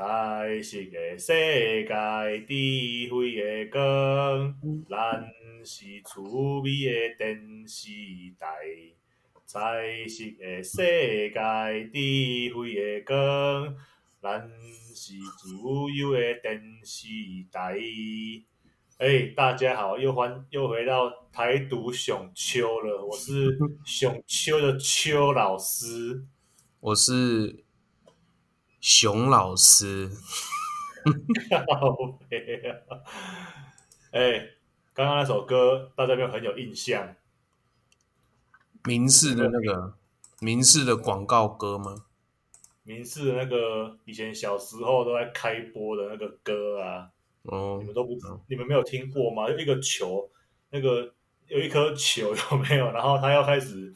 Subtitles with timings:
[0.00, 1.26] 彩色的世
[1.84, 4.54] 界，智慧的光，
[4.88, 5.22] 咱
[5.62, 6.22] 是趣
[6.62, 7.90] 味的电视
[8.38, 8.46] 台。
[9.44, 10.76] 彩色的世
[11.28, 13.76] 界，智慧的光，
[14.22, 14.50] 咱
[14.94, 15.54] 是自
[15.94, 17.06] 由的电视
[17.52, 17.78] 台。
[18.96, 26.24] 哎、欸，大家好，又欢又回到台独熊秋了，我是熊秋的秋老师，
[26.80, 27.66] 我是。
[28.80, 30.10] 熊老师，
[31.68, 31.96] 好
[32.30, 32.96] 悲啊！
[34.10, 34.48] 哎，
[34.94, 37.14] 刚刚那首歌大家有没有很有印象？
[38.84, 39.98] 明视的那个
[40.40, 42.06] 明视的广告歌吗？
[42.82, 47.10] 明视的那个以前小时候都在开播的那个歌啊，
[47.42, 48.16] 哦，你们都不
[48.48, 49.50] 你们没有听过吗？
[49.50, 50.30] 有一个球，
[50.70, 51.12] 那个
[51.48, 52.90] 有一颗球有没有？
[52.92, 53.94] 然后他要开始，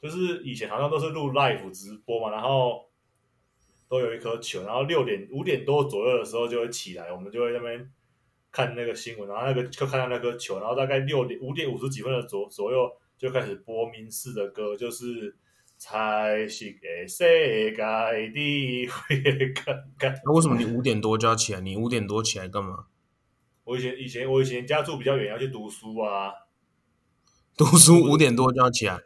[0.00, 2.87] 就是以前好像都是录 live 直播嘛，然后。
[3.88, 7.90] 都有一颗球，然后六点五点多左右的时候就会起来，我们就会在那边
[8.52, 15.34] 看那个新闻，然后那个就看到那颗球，然后大概六点五点五十几分的左左右就开始播民视的歌，就是
[15.78, 17.82] 彩色的世界的。
[20.24, 21.60] 那为什么你五点多就要起来？
[21.60, 22.86] 你五点多起来干嘛？
[23.64, 26.32] 我以前以前我以前家住比较远，要去读书啊。
[27.56, 29.00] 读书五点多就要起来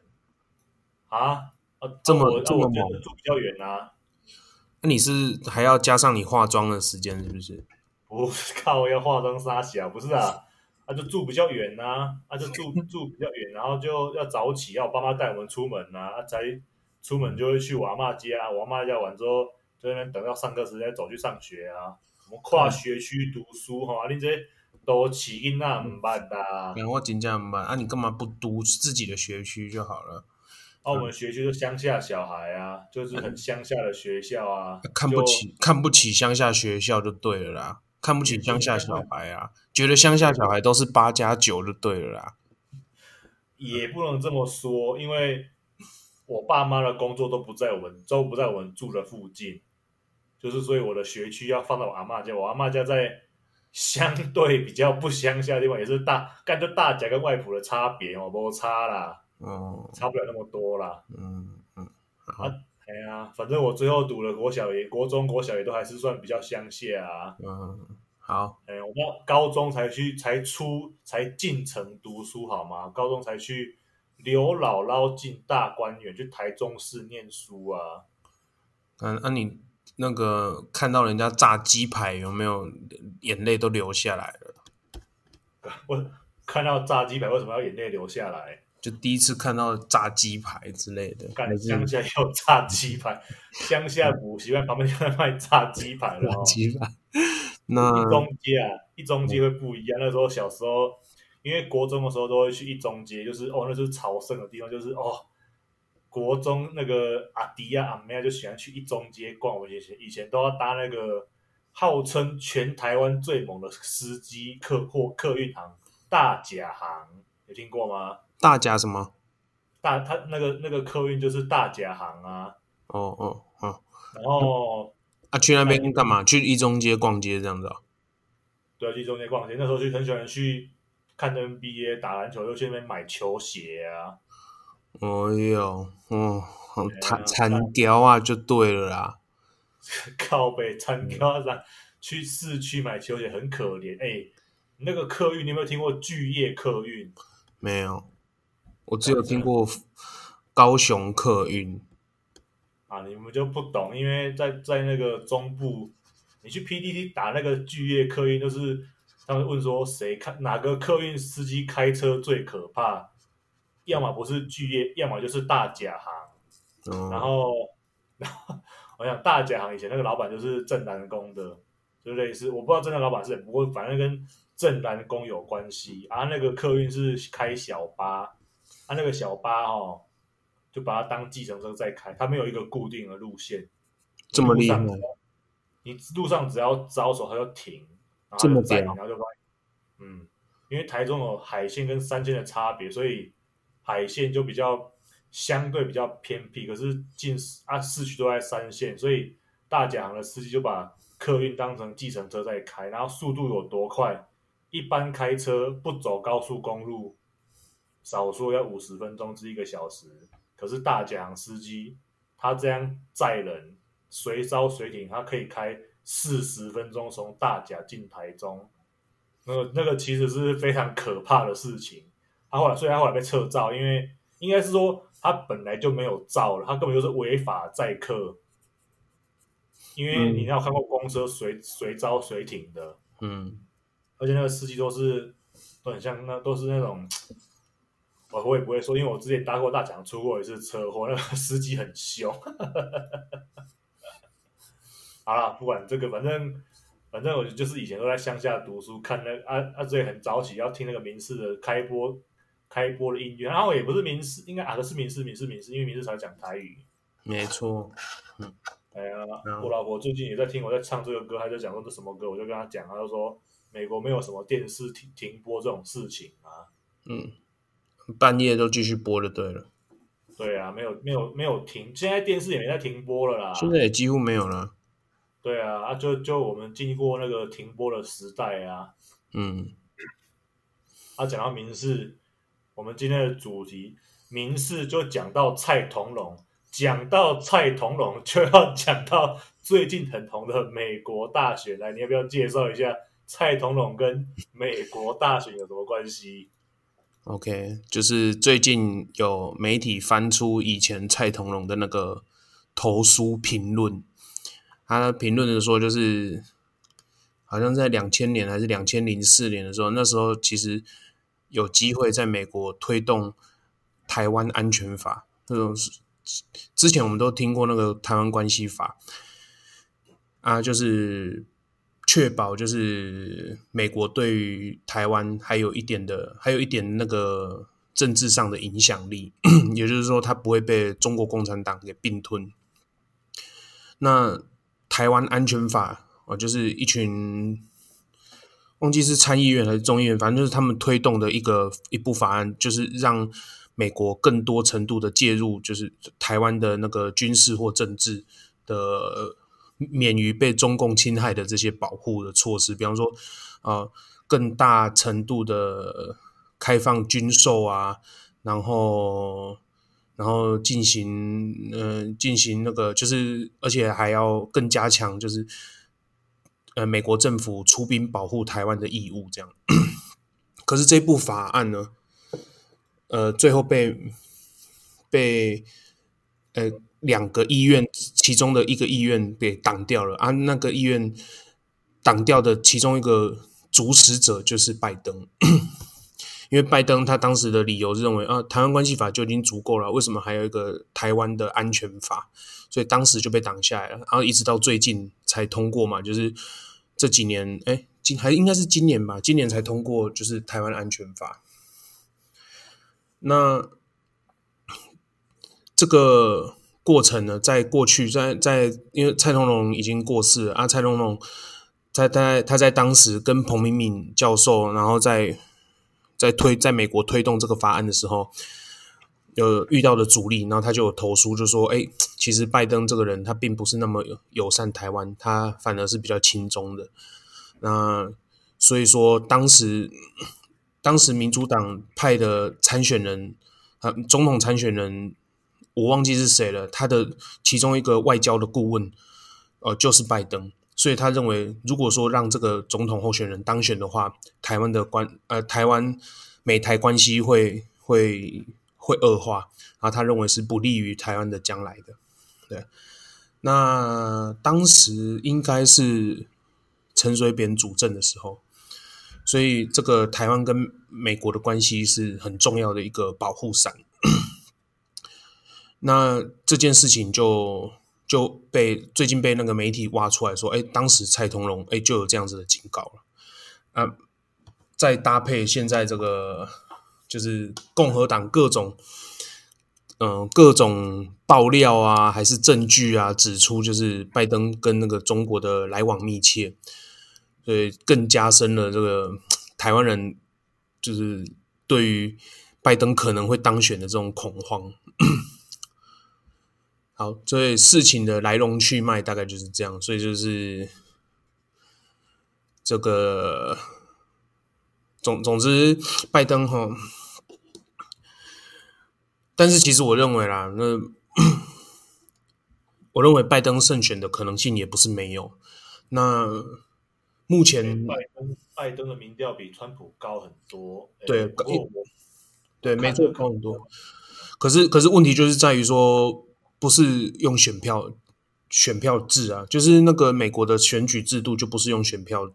[1.08, 1.52] 啊？
[1.78, 3.00] 啊，这么、啊、这么猛？
[3.00, 3.91] 住比较远啊。
[4.82, 5.12] 那你是
[5.48, 7.64] 还要加上你化妆的时间，是不是？
[8.08, 10.44] 不是靠，要化妆杀小，不是啊，
[10.86, 16.40] 他、啊、就住比较远呐、啊，他、啊、就住住比较远，然后就要早起，要我爸妈带我们出门呐、啊，啊，才
[17.02, 19.46] 出门就会去我阿嬷家，我阿嬷家完之后，
[19.80, 21.96] 在那边等到上课时间走去上学啊。
[22.30, 24.28] 我们跨学区读书哈，你这
[24.84, 26.36] 都起因那么办的。
[26.86, 30.24] 我真正唔办啊，你干嘛不读自己的学区就好了？
[30.82, 42.34] 澳门学区是乡下小孩啊，就是很乡下的学校啊，看不起看不起乡下学校就对了啦，看不起乡下小孩啊，觉得乡下小孩都是八加九就对了啦。
[43.56, 45.46] 也不能这么说，因为
[46.26, 49.62] 我爸妈的工作都不在我们都不在我们住的附近，
[50.36, 53.08] 就是所以我的学区要放到我阿妈家，我阿妈家在
[53.70, 59.21] 相 对比较不乡下的地方，也是大，干就大甲跟外埔的差别哦，不差啦。
[59.42, 61.02] 哦，差不了那么多啦。
[61.16, 61.84] 嗯嗯，
[62.26, 62.46] 啊，
[62.86, 67.36] 哎呀，反正我最后读了国小也、国中、国小也都还是算比较乡下啊。
[67.38, 68.60] 嗯，好。
[68.66, 72.88] 哎，我到高中才去，才出，才进城读书，好吗？
[72.88, 73.78] 高中才去
[74.16, 78.04] 刘姥姥进大观园，去台中市念书啊。
[79.00, 79.60] 嗯，那、啊、你
[79.96, 82.70] 那个看到人家炸鸡排，有没有
[83.20, 84.54] 眼泪都流下来了？
[85.88, 86.04] 我
[86.46, 88.61] 看到炸鸡排，为什么要眼泪流下来？
[88.82, 93.22] 就第一次看到炸鸡排之类的，乡下有炸鸡排，
[93.52, 96.28] 乡下补习班旁边就在卖炸鸡排了。
[96.34, 96.88] 炸鸡排，
[97.66, 98.66] 那一中街啊，
[98.96, 100.00] 一中街会不一样。
[100.00, 100.90] 那时候小时候，
[101.42, 105.14] 因为国中的时候都会去一中街，就是哦，那是朝圣的地方，就是哦，
[106.08, 109.56] 国中那个阿迪啊阿妹啊就喜欢去一中街逛。
[109.56, 111.28] 我以前以前都要搭那个
[111.70, 115.62] 号称全台湾最猛的司机客货客运行
[116.08, 118.18] 大甲行，有听过吗？
[118.42, 119.14] 大甲什么？
[119.80, 122.52] 大他那个那个客运就是大甲行啊。
[122.88, 123.80] 哦哦哦。
[124.16, 124.92] 然后
[125.30, 126.24] 啊，去那边干嘛？
[126.24, 127.76] 去一中街逛街这样子啊？
[128.78, 129.54] 对，去一中街逛街。
[129.56, 130.70] 那时候就很喜欢去
[131.16, 134.18] 看 NBA 打篮球，又去那边买球鞋啊。
[135.00, 136.42] 哦呦，哦，
[137.00, 139.20] 残残雕啊，就对了啦。
[140.18, 141.62] 靠北残雕啊，
[142.00, 143.96] 去市区买球鞋很可怜。
[144.02, 144.32] 哎、欸，
[144.78, 147.14] 那个客运你有没有听过巨业客运？
[147.60, 148.11] 没有。
[148.92, 149.66] 我只有听过
[150.52, 151.80] 高雄客运
[152.88, 155.90] 啊，你们就不懂，因为在在那个中部，
[156.42, 158.86] 你去 PDT 打那个巨业客运，就是
[159.26, 163.08] 他们问说谁开哪个客运司机开车最可怕，
[163.84, 166.12] 要么不是巨业，要么就是大甲行。
[166.92, 167.50] 嗯、然后，
[168.18, 168.54] 然后
[168.98, 171.58] 我想大甲行以前那个老板就是正南宫的，
[172.04, 174.22] 就类似我不知道正南老板是谁，不过反正跟
[174.54, 176.06] 正南宫有关系。
[176.10, 178.28] 啊，那个客运是开小巴。
[178.86, 180.02] 他、啊、那个小巴哦，
[180.70, 183.68] 就把它当计程车在开，它没有一个固定的路线，
[184.28, 184.78] 这么厉害。
[185.82, 187.86] 你路上只要招手，它就停，
[188.30, 189.24] 然后就在，然后就发。
[189.98, 190.26] 嗯，
[190.70, 193.32] 因为台中有海线跟山线的差别，所以
[193.82, 194.92] 海线就比较
[195.30, 197.36] 相对比较偏僻，可是近
[197.66, 199.36] 啊市区都在山线，所以
[199.68, 204.28] 大甲行的司机就把客运当成计程车在开，然后速度有多快？
[204.70, 207.16] 一般开车不走高速公路。
[208.02, 210.06] 少说要五十分钟至一个小时，
[210.56, 211.96] 可是大甲司机
[212.36, 213.76] 他这样载人
[214.08, 218.68] 随招随停，他可以开四十分钟从大甲进台中，
[219.44, 222.10] 那个那个其实是非常可怕的事情。
[222.50, 228.38] 他后来，所以他后来被撤照，因为应该是说他本来就没有照了，他根本就是违法载客。
[229.94, 233.60] 因为你要看过公车随随招随停的，嗯，
[234.16, 235.34] 而且那个司机都是
[235.82, 237.06] 都很像那都是那种，
[238.32, 242.32] 我我也不会说，因为我之前搭过大奖，出过一次车祸，那个司机很凶。
[245.24, 246.62] 好了，不管这个，反正
[247.10, 252.18] 反正我就是以前都在乡下读书，看那啊啊，所以很早起要听那个民视的开播。
[252.74, 256.78] 开播的音乐，然后也不是民视，应该啊，是民视，民视，民视，因为民视才讲台语。
[257.22, 257.92] 没错，
[258.38, 258.50] 嗯，
[258.94, 259.16] 哎呀，
[259.62, 263.38] 我老婆最近也在听我在唱这个歌，她在讲说这什么歌，我就跟她讲，她就说
[263.70, 266.72] 美国没有什么电视停停播这种事情啊。
[267.04, 267.30] 嗯，
[268.18, 269.70] 半夜都继续播就对了。
[270.36, 273.54] 对啊，没有没有没有停，现在电视也没在停播了啦。
[273.54, 274.74] 现在也几乎没有了。
[275.40, 278.88] 对啊，啊就就我们经过那个停播的时代啊。
[279.34, 279.72] 嗯。
[281.16, 282.18] 啊，讲到民事。
[282.74, 283.94] 我们今天的主题，
[284.30, 286.34] 民事就讲到蔡同龙，
[286.70, 291.78] 讲到蔡同龙就要讲到最近很红的美国大选。
[291.78, 292.96] 来，你要不要介绍一下
[293.26, 296.50] 蔡同龙跟美国大选有什么关系
[297.24, 302.24] ？OK，就是最近有媒体翻出以前蔡同荣的那个
[302.74, 304.02] 投书评论，
[304.86, 306.44] 他评论的说，就是
[307.44, 310.84] 好像在两千年还是两千零四年的时候，那时候其实。
[311.52, 313.34] 有机会在美国推动
[314.08, 315.74] 台湾安全法，这种
[316.74, 318.96] 之前我们都听过那个台湾关系法
[320.40, 321.44] 啊，就是
[322.12, 329.32] 确保就是美国对于台湾还有一点的，还有一点那个政治上的影响力，
[329.74, 332.52] 也就是说，它不会被中国共产党给并吞。
[334.00, 334.42] 那
[334.90, 337.58] 台湾安全法啊，就是一群。
[338.80, 343.30] 忘记是参议院还是众议院，反正就是他们推动的一个一部法案，就是让
[343.74, 348.24] 美国更多程度的介入，就是台湾的那个军事或政治
[348.66, 349.36] 的
[349.90, 353.12] 免于被中共侵害的这些保护的措施，比方说，
[353.62, 353.90] 呃，
[354.26, 356.16] 更大程度的
[356.58, 357.96] 开放军售啊，
[358.42, 359.58] 然后
[360.16, 365.46] 然后进行嗯、呃、进行那个就是，而且还要更加强就是。
[366.74, 369.50] 呃，美国政府出兵保护台湾的义务，这样。
[370.64, 371.90] 可是这部法案呢，
[373.08, 374.10] 呃，最后被
[375.10, 375.66] 被
[376.54, 380.30] 呃两个医院其中的一个医院给挡掉了啊。
[380.30, 381.14] 那个医院
[382.02, 383.36] 挡掉的其中一个
[383.70, 385.28] 主使者就是拜登，
[386.50, 392.30] 因为拜登他当时的理由是认为啊，台湾关系法就已经足够了，为什么还有一个台湾的安全法？
[392.70, 396.32] 所以当时就被挡下来了，然后一直到最近才通过嘛，就是
[396.96, 401.42] 这几年，哎，今还应该是今年吧，今年才通过，就是台湾安全法。
[403.18, 403.68] 那
[405.76, 411.18] 这个过程呢，在过去，在在因为蔡同龙已经过世了啊，蔡同龙
[411.92, 415.38] 在在他在当时跟彭明敏教授，然后在
[416.16, 418.30] 在推在美国推动这个法案的时候。
[419.34, 421.86] 有遇到的阻力，然后他就有投书，就说：“哎，
[422.18, 426.90] 其实拜登这个人他并不是那么友善台湾，他反而是比较亲中的。
[427.60, 428.12] 那
[428.58, 429.90] 所以说，当时
[430.82, 433.34] 当时民主党派的参选人
[433.78, 435.14] 啊，总统参选人，
[435.74, 436.66] 我忘记是谁了。
[436.66, 438.90] 他的其中一个外交的顾问，
[439.60, 440.52] 呃，就是拜登。
[440.74, 445.98] 所以他认为，如果说让这个总统候选人当选的话，台湾的关呃，台湾
[446.42, 448.44] 美台关系会会。”
[448.84, 449.48] 会恶化，
[449.78, 451.94] 然后他认为是不利于台湾的将来的。
[452.48, 452.64] 对，
[453.42, 456.26] 那当时应该是
[456.92, 458.40] 陈水扁主政的时候，
[459.24, 463.72] 所以这个台湾跟美国的关系是很重要的一个保护伞。
[465.82, 467.70] 那这件事情就
[468.06, 473.04] 就被最近被那个媒体挖出来说，哎，当时蔡同荣哎就有这样子的警告了。
[473.72, 473.94] 啊，
[474.76, 476.48] 再搭配现在这个。
[477.08, 478.74] 就是共和党各种，
[479.98, 486.54] 嗯、各种爆料啊，还是证据啊，指出就是拜登跟那个中国的来往密切，
[487.44, 489.18] 所以更加深了这个
[489.58, 490.16] 台湾人
[490.80, 491.22] 就是
[491.66, 492.16] 对于
[492.62, 494.72] 拜登可能会当选的这种恐慌。
[497.02, 500.68] 好，所以事情的来龙去脉大概就是这样，所以就是
[502.62, 503.58] 这个
[505.00, 505.76] 总总之，
[506.12, 506.68] 拜登哈。
[509.34, 510.78] 但是其实我认为啦，那
[512.92, 515.32] 我认为拜登胜选的可能性也不是没有。
[515.88, 516.28] 那
[517.26, 521.44] 目前拜登拜登的民调比川普高很多，对，高
[522.60, 523.66] 对，没错，高很多。
[524.38, 526.24] 可是，可是问题就是在于说，
[526.62, 527.92] 不是用选票
[528.48, 532.32] 选票制啊，就是那个美国的选举制度就不是用选票。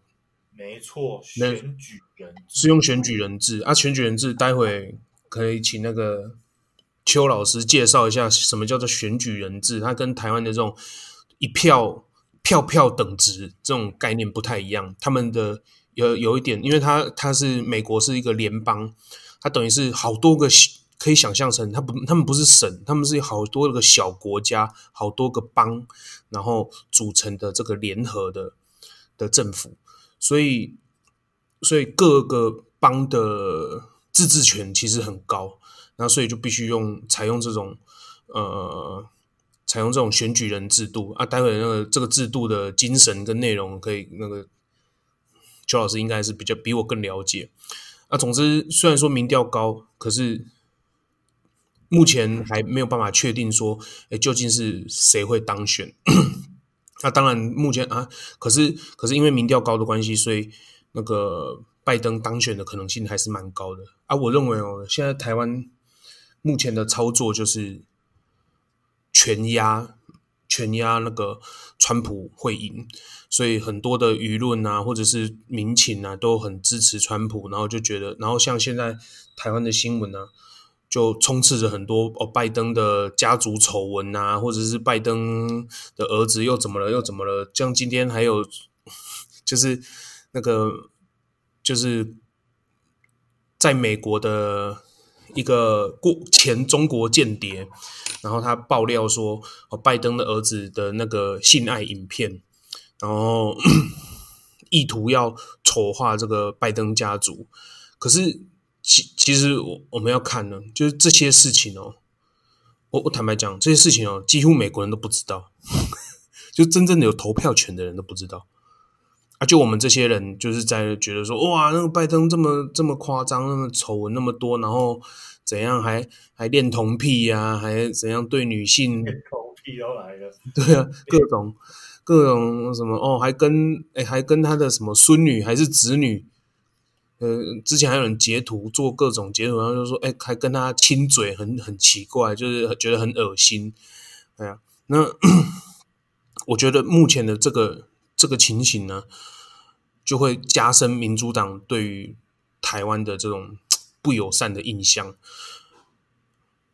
[0.54, 4.98] 没错，选举人是用选举人制啊，选举人制，待会
[5.30, 6.36] 可以请那个
[7.06, 10.76] 邱老师介绍一下什么叫做选举人制，它跟台湾的这种
[11.38, 12.04] 一票
[12.42, 14.94] 票票等值这种概念不太一样。
[15.00, 15.62] 他们的
[15.94, 18.92] 有有一点，因为它它是美国是一个联邦，
[19.40, 20.50] 它等于是好多个
[20.98, 25.86] 可以想象成，他不，他们不是省，他们是好多个小国家，好多个邦，
[26.28, 28.54] 然后组成的这个联合的
[29.16, 29.76] 的政府。
[30.18, 30.76] 所以，
[31.62, 35.60] 所以各个邦的自治权其实很高，
[35.96, 37.78] 那所以就必须用采用这种
[38.26, 39.06] 呃，
[39.64, 41.24] 采用这种选举人制度啊。
[41.24, 44.48] 待会那个这个制度的精神跟内容，可以那个
[45.64, 47.50] 邱老师应该是比较比我更了解。
[48.08, 50.46] 啊，总之虽然说民调高，可是
[51.88, 53.78] 目前还没有办法确定说，
[54.10, 55.94] 哎，究竟是谁会当选。
[57.02, 60.50] 那、当然，目前啊，可是可是因为民调高的关系，所以
[60.92, 64.16] 那个拜登当选的可能性还是蛮高的啊。
[64.16, 65.64] 我认为哦，现在台湾
[66.42, 67.82] 目前的操作就是
[69.12, 69.96] 全压
[70.48, 71.40] 全压那个
[71.78, 72.86] 川普会赢，
[73.30, 78.98] 所以很多的舆论啊，或者是民情啊，都很支持川普，然后就觉得，然后像现在
[79.36, 80.28] 台湾的新闻呢、啊。
[80.88, 87.50] 就充斥着很多哦，拜登的家族丑闻啊，或者是拜登的儿子又怎么了，又怎么了？
[87.52, 88.42] 像今天还有，
[89.44, 89.82] 就是
[90.32, 90.70] 那个，
[91.62, 92.14] 就是
[93.58, 94.82] 在美国的
[95.34, 97.68] 一个过前中国间谍，
[98.22, 102.40] 然后他爆料说，哦，拜登的儿子的那个性爱影片，
[102.98, 103.54] 然后
[104.70, 107.46] 意图要丑化这个拜登家族，
[107.98, 108.40] 可是。
[108.90, 111.96] 其其实我我们要看呢，就是这些事情哦，
[112.88, 115.52] 我我坦白讲，这些事情哦，几乎美国人都不知道，
[116.54, 118.46] 就真正的有投票权的人都不知道
[119.36, 119.44] 啊。
[119.44, 125.02] 就我们这些人，就是在觉得说，哇，那个拜登这么这么夸张，那么丑闻那么多，然后
[125.44, 131.54] 怎样还还恋童癖呀、啊，还怎样对女性恋童癖都来了，对啊，各种
[132.04, 136.24] 各种什么哦，还跟哎还跟他的什么孙女还是侄女。
[137.18, 143.74] 呃，之前还有人截图做各种截图，然后就说，哎，还跟他亲嘴很，很奇怪，就是觉得很恶心。
[144.36, 145.04] 哎呀，那
[146.46, 149.02] 我觉得目前的这个这个情形呢，
[150.04, 152.16] 就会加深民主党对于
[152.60, 153.56] 台湾的这种
[154.00, 155.16] 不友善的印象。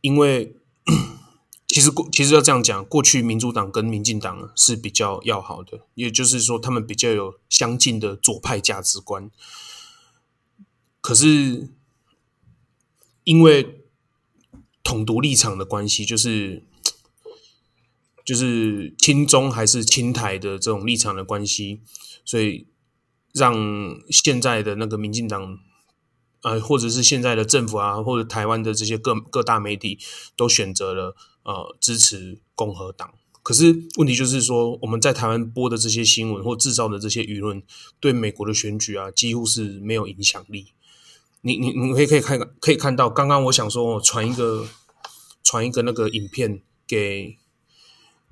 [0.02, 0.56] 因为
[1.66, 9.30] 其实过其实要这样讲，过去民主党跟民进党是比较要好的，也就是说，他们比较有相近的左派价值观。
[11.04, 11.68] 可是，
[13.24, 13.84] 因为
[14.82, 16.62] 统独立场的关系，就是
[18.24, 21.82] 就是亲中还是亲台的这种立场的关系，
[22.24, 22.66] 所以
[23.34, 23.54] 让
[24.08, 25.58] 现在的那个民进党，
[26.40, 29.98] 呃，或者是现在的政府啊，或者台湾的这些各各大媒体，
[30.34, 33.12] 都选择了呃支持共和党。
[33.42, 37.62] 可是问题就是说，我们在台湾播的这些新闻或制造的这些舆论，
[38.00, 40.68] 对美国的选举啊，几乎是没有影响力。
[41.46, 44.66] 你你你可以可以看可以看到，刚刚我想说，传一个
[45.42, 47.36] 传一个那个影片给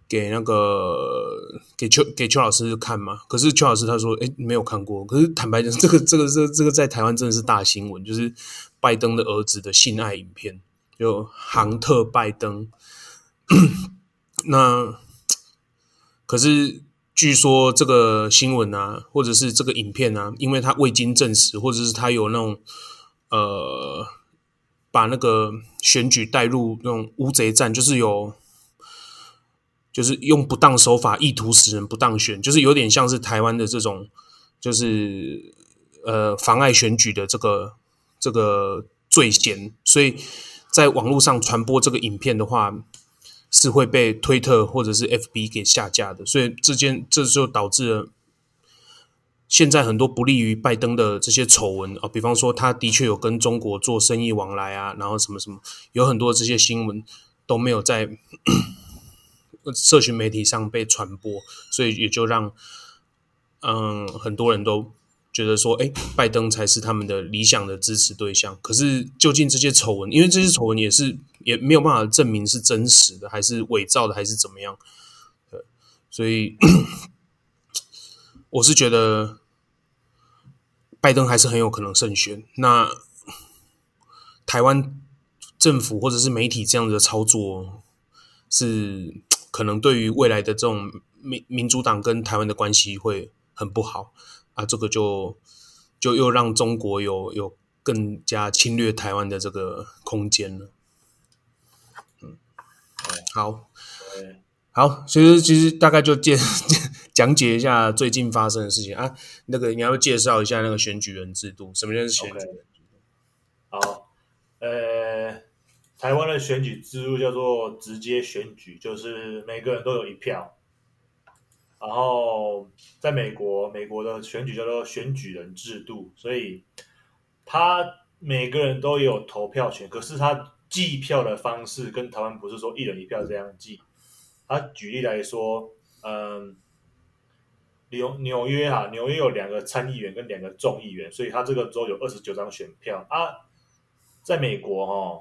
[0.08, 3.18] 给那个给邱给邱老师看嘛。
[3.28, 5.04] 可是邱老师他说，哎，没有看过。
[5.04, 8.32] 可是坦白讲，这个这个这个、这个在台湾真的是大新闻，就是
[8.80, 10.62] 拜登的儿子的性爱影片，
[10.98, 12.68] 就杭特拜登。
[14.46, 14.98] 那
[16.26, 16.82] 可是。
[17.14, 22.58] 据说这个新闻啊，或者是这个影片啊，因为它未经证实，或者是它有那种
[23.32, 24.06] 呃，
[24.92, 28.32] 把那个选举带入那种乌贼战，就是有，
[29.92, 34.08] 就是用不当手法意图使人不当选，就是有点像是台湾的这种，
[34.60, 35.52] 就是
[36.04, 37.72] 呃妨碍选举的这个
[38.20, 40.16] 这个罪嫌，所以
[40.70, 42.84] 在网络上传播这个影片的话。
[43.54, 48.08] 是会被推特或者是 FB 给下架的，所以这件这就导致了
[49.52, 55.60] 现在很多不利于拜登的这些丑闻啊，比方说他的确有跟中国做生意往来啊，然后什么什么，
[55.92, 57.04] 有很多这些新闻
[57.46, 58.08] 都没有在
[59.76, 61.30] 社群媒体上被传播，
[61.70, 62.54] 所以也就让
[63.60, 64.90] 嗯很多人都。
[65.34, 68.58] 觉得说，哎，拜登才是他们的理想的支持对象。
[68.60, 74.78] 可是，究竟这些丑闻，因为这些丑闻也是也没有办法证明是真实的，还是伪造的，还是怎么样？
[75.50, 75.64] 对，
[76.10, 76.58] 所以
[78.50, 79.38] 我是觉得
[81.02, 82.44] 拜登还是很有可能胜选。
[82.54, 82.88] 那
[84.46, 84.98] 台湾
[85.58, 87.82] 政府或者是媒体这样的操作，
[88.48, 90.90] 是可能对于未来的这种
[91.20, 94.14] 民民主党跟台湾的关系会很不好
[94.54, 94.64] 啊。
[94.64, 95.36] 这个就
[95.98, 100.70] 就又让中国有有更加侵略台湾的这个空间了。
[102.22, 102.38] 嗯，
[103.34, 103.68] 好。
[104.74, 106.34] 好，其实其实大概就介
[107.12, 109.14] 讲解一下最近发生的事情啊。
[109.46, 112.96] 那个你要介绍一下那个选举人制度，什么叫选举人制度
[113.68, 114.12] 好，
[114.58, 115.42] 呃，
[115.98, 120.56] 台湾的选举制度叫做直接选举，就是每个人都有一票。
[121.80, 126.62] 然后在美国，美国的选举叫做选举人制度，所以
[127.44, 127.84] 他
[128.20, 133.80] 每个人都有投票权，可是他计票的方式跟台湾不是说一人一票这样计。
[134.46, 135.72] 他举例来说，
[136.04, 136.56] 嗯，
[137.92, 143.28] 纽纽约啊，纽约有两个参议员跟两个众议员，所以他这个州有二十九张选票啊。
[144.24, 145.20] 在美国哈，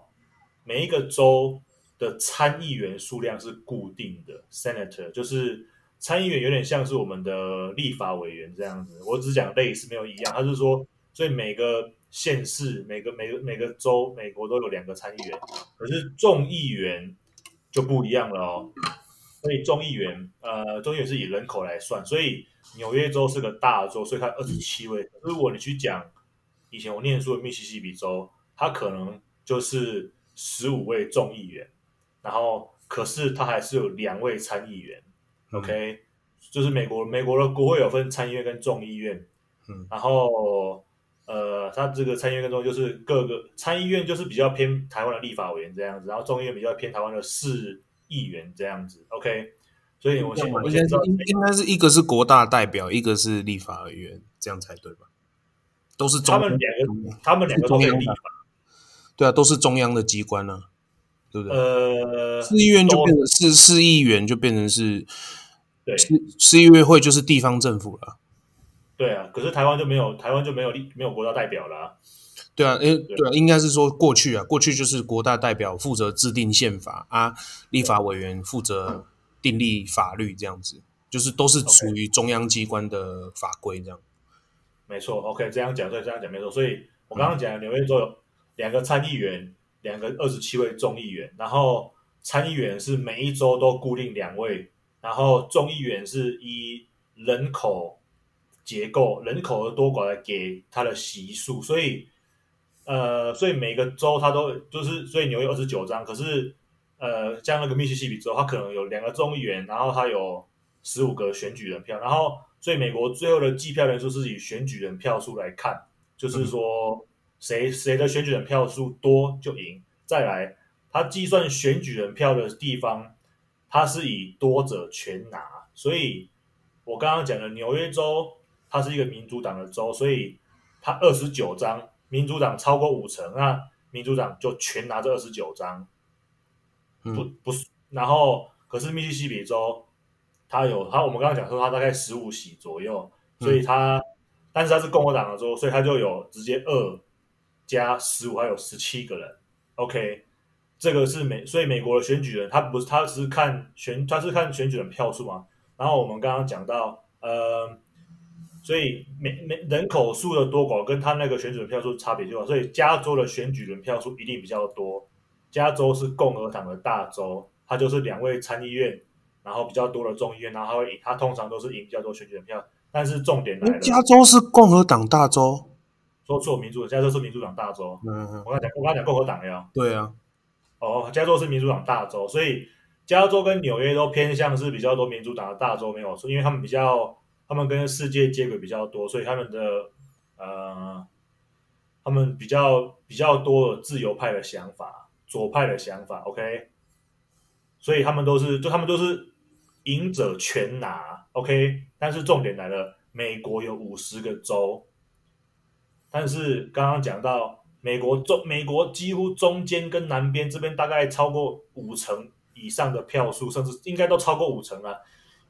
[0.63, 1.61] 每一个州
[1.99, 5.67] 的参议员数量是固定的，senator 就是
[5.99, 8.99] 参议员有点像是我们的立法委员这样子。
[9.05, 15.39] 我只讲类似没有一样，他是说，所以每个县市、每个每个每个州，美国都有两个参议员，
[15.77, 17.13] 可是众议员
[17.71, 18.71] 就不一样了哦。
[19.41, 22.45] 所以众议员，呃，众议员是以人口来算，所以
[22.77, 25.09] 纽约州是个大州，所以它二十七位。
[25.23, 26.05] 如果你去讲
[26.69, 31.67] 以前我念书的密西西比州，它可能就是十五位众议员，
[32.21, 35.01] 然后可是它还是有两位参议员。
[35.51, 35.99] 嗯、OK，
[36.51, 39.25] 就是美国美国的国会有分参议院跟众议院，
[39.69, 40.85] 嗯，然后
[41.25, 47.81] 呃，它这个参议院跟众就是各个参议院就是比较偏台湾的立法委员这样子，然后众议院比较偏台湾的市。
[48.11, 49.53] 议员这样子，OK，
[49.97, 55.07] 所以我先我先说，应该是一个是国大代表，一个是立法委员，这样才对吧？
[55.97, 58.13] 都是中他们两个，他们两个都是立法，
[59.15, 60.61] 对啊，都是中央的机关呢、啊，
[61.31, 61.57] 对不对？
[61.57, 65.05] 呃，市议员就变成是市议员，就变成是
[65.85, 66.07] 对市
[66.37, 68.17] 市议会就是地方政府了。
[68.97, 71.93] 对啊，可是台湾就没有，台湾就没有立没有国大代表了、啊。
[72.53, 77.33] 对啊，因对啊，应该是说过去啊，过去就是国大代表负责制定宪法啊，
[77.69, 79.07] 立法委员负责
[79.41, 83.97] 订立法律，这样子，就是都是属于中央机关的法规这样。
[84.85, 86.51] 没错，OK，这样讲对，这样讲没错。
[86.51, 88.17] 所以我刚刚讲纽约州有
[88.57, 96.85] 两个参议员，两个二十七位众议员，然后参议员是每一州都固定两位，然后众议员是以
[97.15, 97.97] 人口
[98.65, 102.05] 结构、人口的多寡来给他的席数，所以。
[102.83, 106.55] 呃，所以每个州它都就是，所以纽约二十九张，可是
[106.97, 110.43] 呃，像那个密西西比州，它可能有两个众议员，然后它有
[110.81, 115.79] 十五个选举人票，然后所以美国最后的计票人数是以选举人票数来看，
[116.17, 117.07] 就是说
[117.39, 119.81] 谁谁的选举人票数多就赢。
[120.05, 120.55] 再来，
[120.91, 123.15] 它计算选举人票的地方，
[123.69, 125.39] 它是以多者全拿，
[125.73, 126.29] 所以
[126.83, 128.37] 我刚刚讲的纽约州，
[128.69, 130.39] 它是一个民主党的州，所以
[130.81, 131.87] 它二十九张。
[132.11, 133.57] 民主党超过五成，那
[133.89, 135.87] 民主党就全拿这二十九张，
[137.01, 139.85] 不不是，然后可是密西西比州，
[140.49, 144.03] 他有他，我们刚刚讲说他大概十五席左右，所以他，嗯、
[144.51, 146.99] 但是他是共和党的州，所以他就有直接二
[147.65, 149.33] 加十五，还有十七个人。
[149.75, 150.25] OK，
[150.77, 155.45] 这个是美，所以美国的选举人他不是，他只是看选，他是看选举人票数嘛。
[155.77, 157.79] 然后我们刚刚讲到，呃。
[158.71, 165.05] 所以每每人口数的多寡跟他那个选举人票数差别就大，所以加州的选举人票数一定比较多。
[165.49, 168.97] 加州是共和党的大州，它就是两位参议院，
[169.43, 172.63] 然后比较多的众议院，然后他会赢，他通常都是赢比较多选举人票。
[172.93, 175.69] 但是重点来了，加州是共和党大州，
[176.25, 177.99] 说错，民主，加州是民主党大州。
[178.07, 179.67] 嗯嗯，我刚讲，我刚讲共和党呀。
[179.73, 180.09] 对啊，
[180.79, 182.65] 哦，加州是民主党大州，所以
[183.05, 187.17] 加州跟纽约都偏向是比较多民主党的大州，没有错，因为他们比较。
[187.51, 189.59] 他们跟世界接轨比较多，所以他们的
[190.37, 191.05] 呃，
[192.01, 196.69] 他们比较比较多的自由派的想法，左派的想法，OK，
[197.77, 199.33] 所以他们都是，就他们都是
[199.83, 201.83] 赢者全拿，OK。
[201.99, 204.87] 但是重点来了，美国有五十个州，
[206.09, 215.01] 但是刚刚讲到美国中，美国几乎中间跟南边这边大概超过五成以上的票数，甚至应该都超过五成了。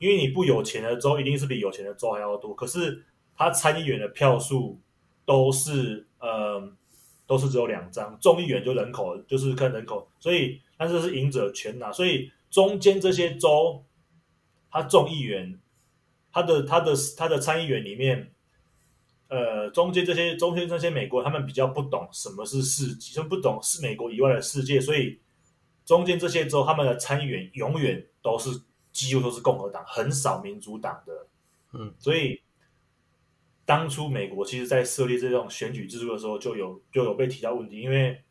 [0.01, 4.79] 因为你不有钱的州一定是比有钱的州还要多，可是他参议员的票数
[5.25, 6.59] 都是呃
[7.27, 13.85] 都是只有两张，众议员就人口就是看人口，所以但是是赢者全拿，所以中间这些州
[14.71, 15.59] 他众议员
[16.31, 18.31] 他的他的他的参议员里面，
[19.27, 25.19] 呃，中间这些中间这些美国他们比较不懂什么是世界，就不懂是美国以外的世界，所以
[25.85, 28.49] 中间这些州他们的参议员永远都是
[28.91, 31.27] 几乎都是共和党，很少民主党的。
[31.73, 32.41] 嗯，所以
[33.65, 38.21] 当初美国其实在设立这种选举制度的时候，就有就有被提到问题，因为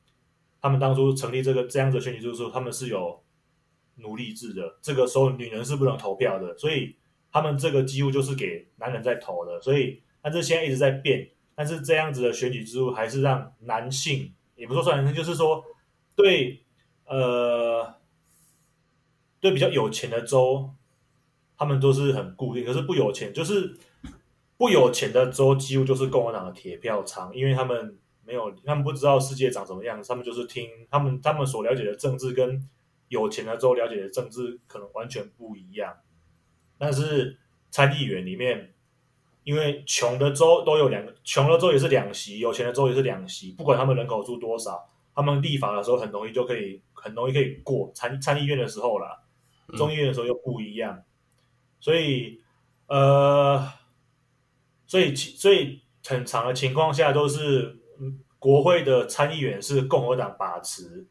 [0.60, 3.22] 他们当初成立这个这样的选举制度的时候，他们是有
[3.96, 6.96] 奴隶制的，这个时候女人是不能投票的，所以。
[7.32, 15.64] 他们这个几乎就是给男人在投的，所以但是现在一直在变，但是这样子的选举制度还是让男性，也不说算男性，就是说
[16.16, 16.60] 对
[17.04, 17.94] 呃
[19.40, 20.70] 对比较有钱的州，
[21.56, 23.74] 他们都是很固定，可是不有钱就是
[24.56, 32.68] 不有钱的州几乎就是共和党的铁票仓，因为他们没有，他们不知道世界长什么样，他们就是听他们他们所了解的政治跟
[33.08, 35.96] 有钱的州了解的政治可能完全不一样。
[36.78, 37.38] 但是
[37.70, 38.72] 参议员里面，
[39.44, 43.52] 因为穷的州都有两个，穷的州也是两席，有钱的州也是两席。
[43.52, 49.18] 不管他们人口数多少，他们立法的时候很容易就可以，很容易可以过参参议院的时候啦，
[49.76, 51.02] 众议院的时候又不一样。
[51.80, 52.40] 所以，
[52.88, 53.66] 呃，
[54.86, 57.78] 所以所以很长的情况下都是，
[58.38, 61.06] 国会的参议员是共和党把持，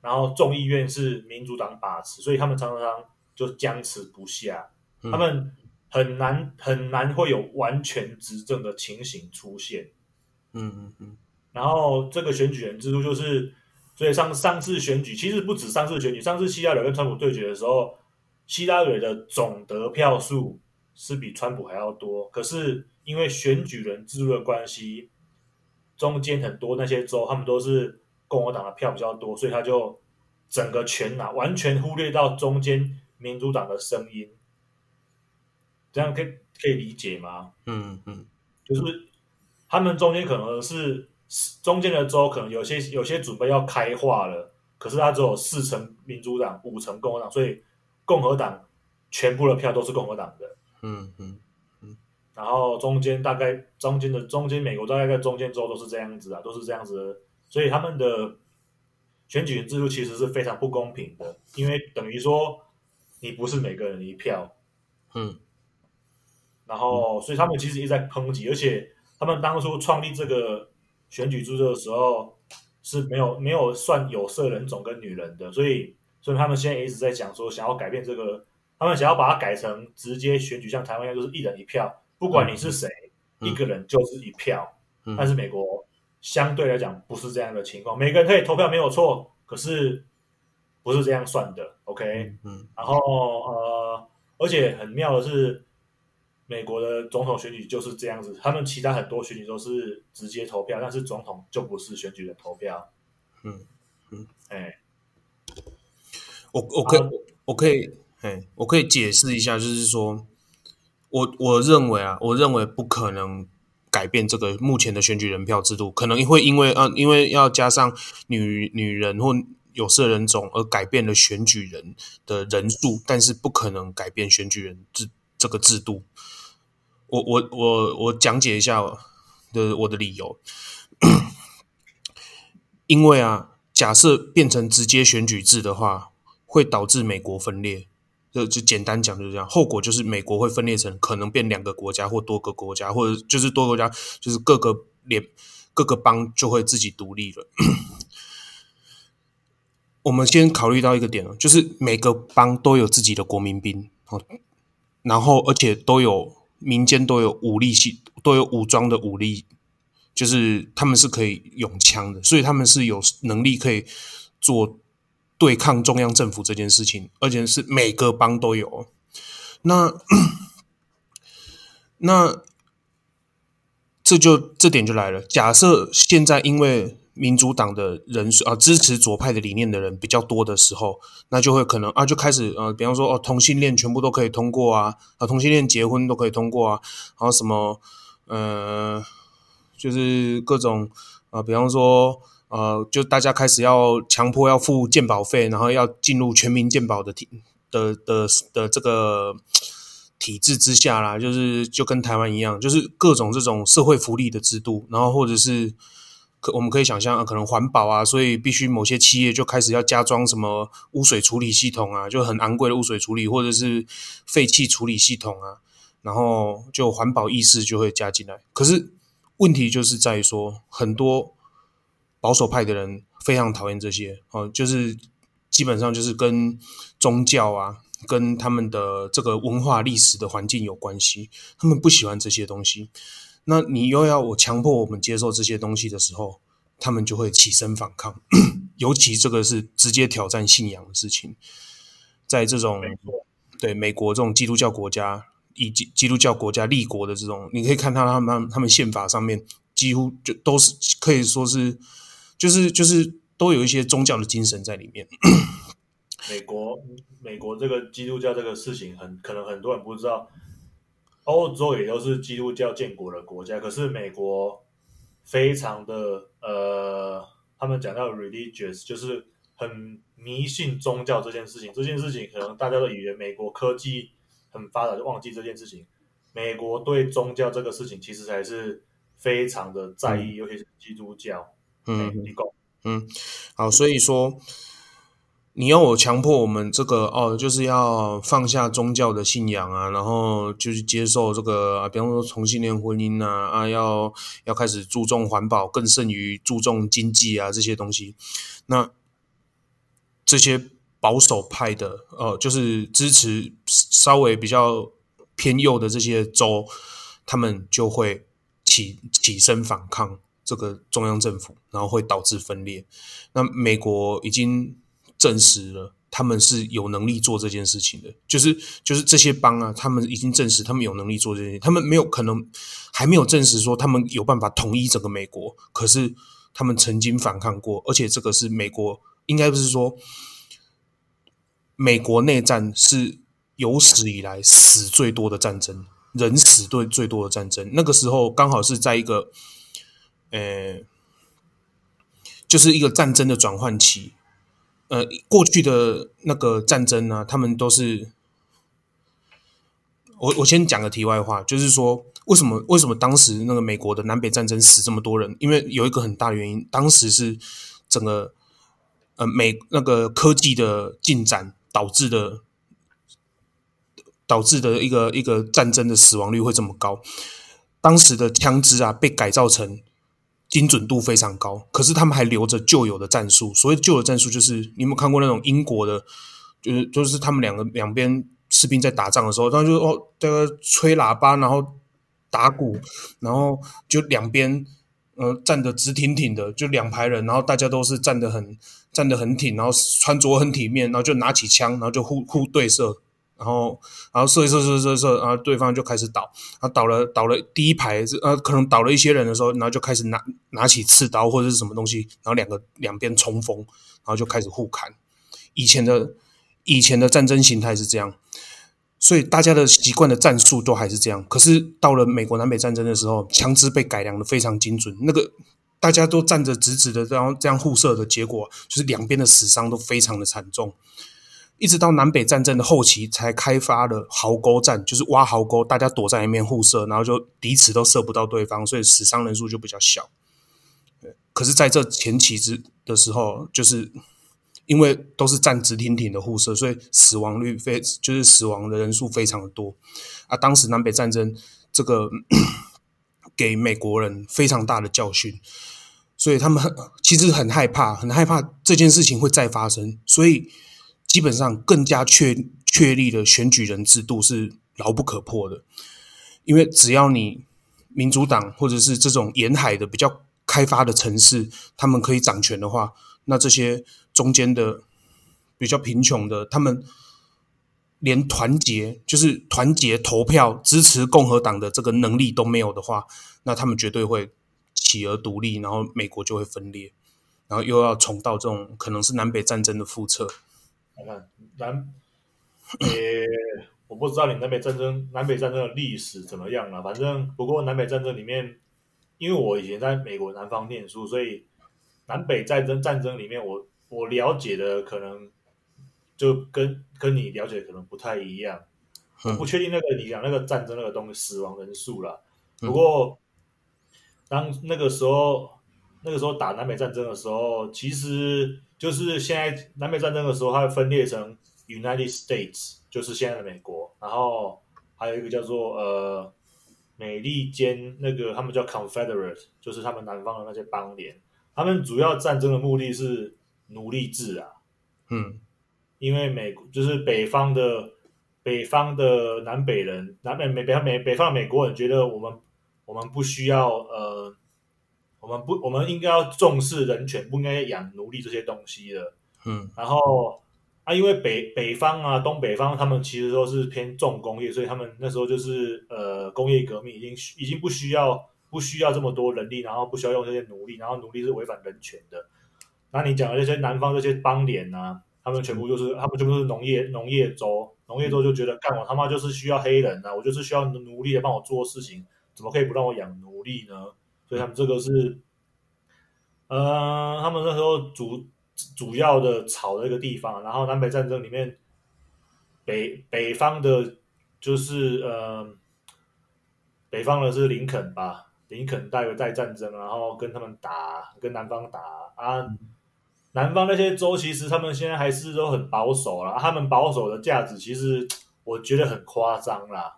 [0.00, 4.70] 然后众议院是民主党把持，所以他们常常就僵持不下。
[5.02, 5.54] 他们
[5.88, 9.90] 很难很难会有完全执政的情形出现，
[10.52, 11.16] 嗯嗯嗯。
[11.52, 13.54] 然后这个选举人制度就是，
[13.98, 17.98] 所以上上次选举其实不止上次选举，上次希拉蕊跟川普对决的时候，
[18.46, 20.60] 希拉蕊的总得票数
[20.94, 25.10] 是比川普还要多，可是因为选举人制度的关系，
[25.96, 30.00] 中间很多那些州他们都是共和党的票比较多，所以他就
[30.48, 34.30] 整个全拿，完全忽略到中间民主党的声音。
[35.90, 36.26] 这样可以
[36.62, 37.50] 可以理解吗？
[37.66, 38.24] 嗯嗯，
[38.64, 39.08] 就是
[39.68, 41.08] 他们中间可能是
[41.62, 47.62] 中间的州，可能有些有些准备要开化了，可是他只有四成民主党，五成共和党，所以
[48.04, 48.66] 共和党
[49.10, 50.56] 全部的票都是共和党的。
[50.82, 51.40] 嗯嗯
[51.82, 51.96] 嗯，
[52.34, 58.36] 然后中间大概中间的中间美国大概在中间州都是这样子啊，都是这样子的，所以他们的
[59.28, 62.60] 选举制度其实是非常不公平的，因为等于说
[63.20, 64.54] 你不是每个人一票。
[65.14, 65.38] 嗯。
[66.66, 70.67] 然后，所以他们其实一直在抨击，而且他们当初创立这个
[71.08, 72.38] 选举制度的时候
[72.82, 78.44] 是没有没有算有色人种跟女人的，所以，所以他们现在也一直在讲说想要改变这个，
[78.78, 82.88] 他们想要把它改成直接选举，像台湾一样，就是一人一票，不管你是谁，
[83.40, 84.66] 嗯、一个人就是一票。
[85.04, 85.86] 嗯、但是美国
[86.20, 90.04] 相对来讲不是这样的情况，每个人可以投票没有错，可是
[90.82, 91.76] 不是这样算的。
[91.84, 92.04] OK，
[92.44, 95.64] 嗯，嗯然后呃，而且很妙的是。
[96.50, 102.90] 美国的总统选举就是这样子，他们其他很多选举都是直接投票，但是总统就不是选举的投票。
[103.44, 103.66] 嗯
[104.10, 104.78] 嗯，哎、欸，
[106.52, 107.08] 我我可以、啊、
[107.44, 107.90] 我可以
[108.22, 110.26] 哎，我可以解释一下，就是说，
[111.10, 113.46] 我我认为啊，我认为不可能
[113.90, 117.94] 改变这个目前的选举人票制度，可能会因为啊，因为要加上
[118.28, 119.34] 女女人或
[119.74, 126.04] 有色人种而改变了选举人的人数，但是不可能改变选举人制这个制度。
[127.08, 128.82] 我我我我讲解一下
[129.52, 130.38] 的我的理由，
[132.86, 136.10] 因为啊，假设变成直接选举制的话，
[136.44, 137.88] 会导致美国分裂。
[138.30, 143.90] 就就简单讲就是这样，后果就是美国会分裂成可能变两个国家或多个国家，或者就是多国家，
[144.20, 145.26] 就是各个联
[145.72, 147.48] 各个邦就会自己独立了。
[150.02, 153.90] 我们先考虑到一个点，就是每个邦都有自己的国民兵，
[155.00, 156.37] 然后而且都有。
[156.58, 159.44] 民间都有武力系，都有武装的武力，
[160.14, 163.84] 就是他们是可以用枪的，所以他们是有能力可以
[164.40, 164.78] 做
[165.36, 168.86] 对抗中央政府这件事情，而且是每个邦都有。
[169.62, 169.94] 那
[171.98, 172.42] 那
[174.02, 176.98] 这就这点就来了，假设现在因为。
[177.18, 181.00] 民主党的人数啊，支持左派的理念的人比较多的时候，
[181.30, 186.80] 那就会可能啊，就开始呃，比方说哦，同性恋全部都可以通过啊，啊，同性恋结婚都可以通过啊，
[187.20, 187.80] 然后什么
[188.26, 189.02] 呃，
[189.76, 190.88] 就是各种
[191.30, 197.28] 啊，比方说呃，就大家开始要强迫要付健保费，然后要进入全民健保的体
[197.70, 199.34] 的的，的这个
[200.18, 205.74] 体制之下啦，就是就跟台湾一样，就是各种这种社会福利的制度，然后或者是。
[206.40, 213.84] 可我们可以想象，可能环保啊，所以必须某些企业就开始要加装什么污水处理系统啊，就很昂贵的污水处理或者是
[214.26, 215.58] 废气处理系统啊，
[216.02, 218.40] 然后就环保意识就会加进来。
[218.52, 218.92] 可是
[219.38, 221.34] 问题就是在于说，很多
[222.20, 224.96] 保守派的人非常讨厌这些哦，就是
[225.50, 226.58] 基本上就是跟
[226.98, 227.78] 宗教啊。
[228.06, 232.90] 跟他们的这个文化历史的环境有关系，他们不喜欢这些东西。
[233.50, 236.38] 那你又要我强迫我们接受这些东西的时候，
[236.78, 238.20] 他们就会起身反抗。
[238.76, 241.34] 尤其这个是直接挑战信仰的事情，
[242.26, 242.82] 在这种
[243.58, 249.42] 对美国这种基督教国家以及基督教国家立国的这种，你可以看到他们他们宪法上面
[249.74, 251.78] 几乎就都是可以说是，
[252.36, 255.08] 就是就是都有一些宗教的精神在里面。
[256.28, 256.78] 美国，
[257.22, 260.28] 美国这个基督教这个事情很可能很多人不知道，
[261.28, 264.64] 欧洲也都是基督教建国的国家，可是美国
[265.24, 267.22] 非常的呃，
[267.58, 271.70] 他们讲到 religious 就是很迷信宗教这件事情。
[271.74, 274.12] 这件事情可能大家都以为美国科技
[274.48, 275.86] 很发达，就忘记这件事情。
[276.32, 278.82] 美国对宗教这个事情其实还是
[279.18, 281.46] 非常的在意，嗯、尤其是基督教。
[281.86, 282.10] 嗯，
[282.84, 283.06] 嗯，
[283.54, 284.32] 好，所以说。
[285.60, 298.14] 你要我强迫我们这个哦，就是要放下宗教的信仰啊，然后就是接受这个啊，比方说同性恋婚姻啊，啊，要要开始注重环保，更胜于注重经济啊这些东西。
[298.66, 298.88] 那
[300.24, 304.92] 这些保守派的哦，就是支持稍微比较
[305.34, 306.66] 偏右的这些州，
[307.26, 308.24] 他们就会
[308.64, 312.84] 起起身反抗这个中央政府，然后会导致分裂。
[313.32, 314.76] 那美国已经。
[315.18, 322.48] 证实了他们是有能力做这件事情的，就是就是这些帮啊，他们已经证实他们有能力做这件，他们没有可能
[322.92, 326.14] 还没有证实说他们有办法统一整个美国，可是
[326.54, 329.98] 他们曾经反抗过，而且这个是美国应该不是说
[331.76, 333.18] 美国内战是
[333.56, 339.30] 有史以来死最多的战争，人死最最多的战争，那个时候刚好是在一个
[340.30, 340.80] 呃，
[342.48, 344.14] 就是一个战争的转换期。
[344.88, 348.10] 呃，过去的那个战争呢，他们都是
[350.18, 355.36] 我我先讲个题外话，就是说为什么为什么当时那个美国的南北战争死这么多人？
[355.40, 357.38] 因为有一个很大的原因，当时是
[357.86, 358.32] 整个
[359.16, 362.40] 呃美那个科技的进展导致的，
[364.26, 367.02] 导致的一个一个战争的死亡率会这么高。
[367.82, 369.80] 当时的枪支啊被改造成。
[370.48, 373.52] 精准度非常高，可是他们还留着旧有的战术。
[373.54, 376.02] 所谓旧的战术，就是你有没有看过那种英国的，
[376.62, 381.76] 就是就是他们两个两边士兵在打仗的时候，他就哦这个吹喇叭，然后
[382.30, 382.78] 打鼓，
[383.20, 384.64] 然后就两边
[385.16, 388.56] 呃站得直挺挺的，就两排人，然后大家都是站得很
[388.90, 392.96] 站得很挺，然后穿着很体面，然后就拿起枪，然后就互互对射。
[393.38, 393.80] 然后，
[394.12, 396.22] 然后射一射射射射，然后对方就开始倒。
[396.60, 400.20] 然后倒了倒了第一排，呃，可能倒了一些人的时候，然后就开始拿
[400.50, 404.92] 拿起刺刀或者是什么东西，然后两个两边冲锋，然后就开始互砍。
[405.54, 406.14] 以前的
[406.64, 408.14] 以前的战争形态是这样，
[408.98, 411.24] 所以大家的习惯的战术都还是这样。
[411.28, 415.30] 可是到了美国南北战争的时候，枪支被改良的非常精准，那个
[415.78, 420.74] 大家都站着直直的，然后这样互射的结果，就是两边的死伤都非常的惨重。
[421.58, 430.08] 一直到南北战争的后期，才开发了壕沟战，就是挖壕沟，大家躲在里面互射，然后就彼此都射不到对方，所以死伤人数就比较小。
[431.32, 433.90] 可是在这前期之的时候，就是
[434.66, 439.74] 因为都是站直挺挺的互射，所以死亡率非就是死亡的人数非常的多
[440.28, 440.36] 啊。
[440.36, 441.36] 当时南北战争
[441.72, 442.08] 这个
[443.36, 445.40] 给美国人非常大的教训，
[446.16, 446.62] 所以他们
[447.02, 450.48] 其实很害怕，很害怕这件事情会再发生，所以。
[451.18, 455.64] 基本上更加确确立的选举人制度是牢不可破的，
[456.44, 457.42] 因为只要你
[457.88, 462.92] 民主党或者是这种沿海的比较开发的城市，他们可以掌权的话，
[463.24, 464.82] 那这些中间的
[465.58, 466.84] 比较贫穷的，他们
[467.98, 473.06] 连团结就是团结投票支持共和党的这个能力都没有的话，
[473.42, 474.30] 那他们绝对会
[474.72, 476.92] 企鹅独立，然后美国就会分裂，
[477.48, 480.28] 然后又要重蹈这种可能是南北战争的覆辙。
[481.04, 481.94] 看南，
[482.80, 482.88] 呃，
[483.86, 486.82] 我不知道你南北战争、南北战争的历史怎么样了。
[486.82, 488.58] 反正不过南北战争里面，
[489.18, 491.46] 因为我以前在美国南方念书，所以
[492.06, 495.30] 南北战争战争里面我，我我了解的可能
[496.16, 498.60] 就跟跟你了解的可能不太一样。
[499.24, 502.22] 我不确定那个你讲那个战争那个东西死亡人数了。
[502.58, 503.18] 不过
[504.28, 505.50] 当那个时候
[506.02, 508.62] 那个时候打南北战争的时候，其实。
[508.78, 511.36] 就是现在南北战争的时候，它会分裂成
[511.66, 514.62] United States，就是现在的美国，然后
[514.94, 516.32] 还有一个叫做呃
[516.96, 521.20] 美利坚那个他们叫 Confederate，就是他们南方的那些邦联，
[521.54, 523.36] 他们主要战争的目的是
[523.66, 524.48] 奴隶制啊，
[525.10, 525.40] 嗯，
[525.98, 527.90] 因为美就是北方的
[528.42, 532.38] 北方的南北人，南北美北方美北方的美国人觉得我们
[532.84, 534.36] 我们不需要呃。
[535.28, 539.12] 我们不，我们应该要重视人权，不应该养奴隶这些东西的。
[539.44, 540.40] 嗯，然后
[540.84, 552.26] 啊，因为北北方啊，东北方他们其实都是偏重工业，所以他们那时候就是呃，工业革命已经已经不需要不需要这么多人力，然后不需要用这些奴隶，然后奴隶是违反人权的。
[552.90, 563.74] 那你讲的这些南方这些邦联啊，他们全部就是他们全部是农业农业州，农业州就觉得干我他妈就是需要黑人啊，我就是需要奴隶来帮我做事情，怎么可以不让我养奴隶呢？
[564.28, 565.18] 所以他们这个是，
[566.48, 568.26] 呃，他们那时候主
[568.76, 571.58] 主要的吵的一个地方，然后南北战争里面，
[572.66, 573.96] 北北方的，
[574.38, 575.48] 就是呃，
[576.90, 581.80] 北方的是林肯吧，林肯带了带战争，然后跟他们打，跟南方打
[582.16, 582.46] 啊，
[583.32, 588.06] 南方那些州其实他们现在还是都很保守啦，他们保守的价值其实
[588.44, 589.96] 我觉得很夸张啦，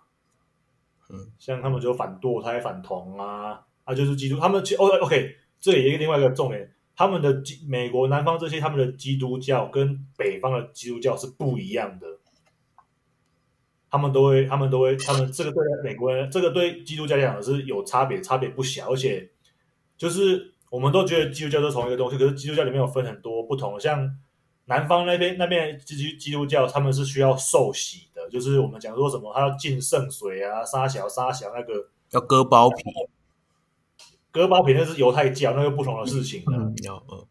[1.08, 3.66] 嗯，像他们就反堕胎、反同啊。
[3.84, 12.06] 啊，就是基督，他们其哦，OK，这也一个另外一个重点，他们的基美国南方这些他们的基督教跟北方的基督教是不一样的，
[13.90, 19.28] 他们都会，他们都会，他们这个对美国人，这个对基督教来讲是有差别，差别不小，而且
[19.96, 24.16] 就是我们都觉得基督教是同一个东西，可是基督教里面有分很多不同的，像
[24.66, 32.84] 南方那边那边基督基督教他们是需要受洗的，就是我们讲说什么，他要浸圣水啊，杀小杀小那个要割包皮。
[34.30, 36.56] 割包皮那是犹太教，那个不同的事情了。
[36.56, 37.26] 嗯，要嗯，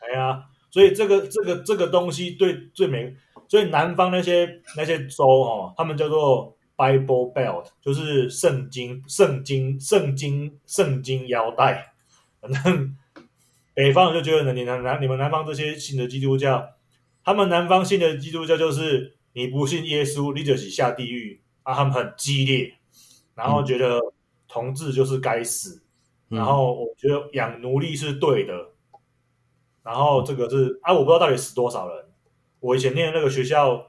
[0.00, 3.14] 哎呀，所以这个这个这个东西对最美，
[3.48, 11.94] 所以南方那些那些州哦，他们叫做 Bible Belt，就是圣经圣经圣经圣经腰带。
[12.40, 12.96] 反正
[13.74, 16.70] 北方人就觉得你南南你们南方这些信的基督教，
[17.24, 22.74] 他们南方信的基督教就是你不信耶稣，你就是下地狱啊，他们很激烈，
[23.34, 24.00] 然后觉得
[24.48, 25.82] 同志就是该死。
[26.30, 28.54] 然后我觉得养奴隶是对的，
[29.82, 32.04] 然后这个是啊，我不知道到底死多少人。
[32.60, 33.86] 我以前念的那个学校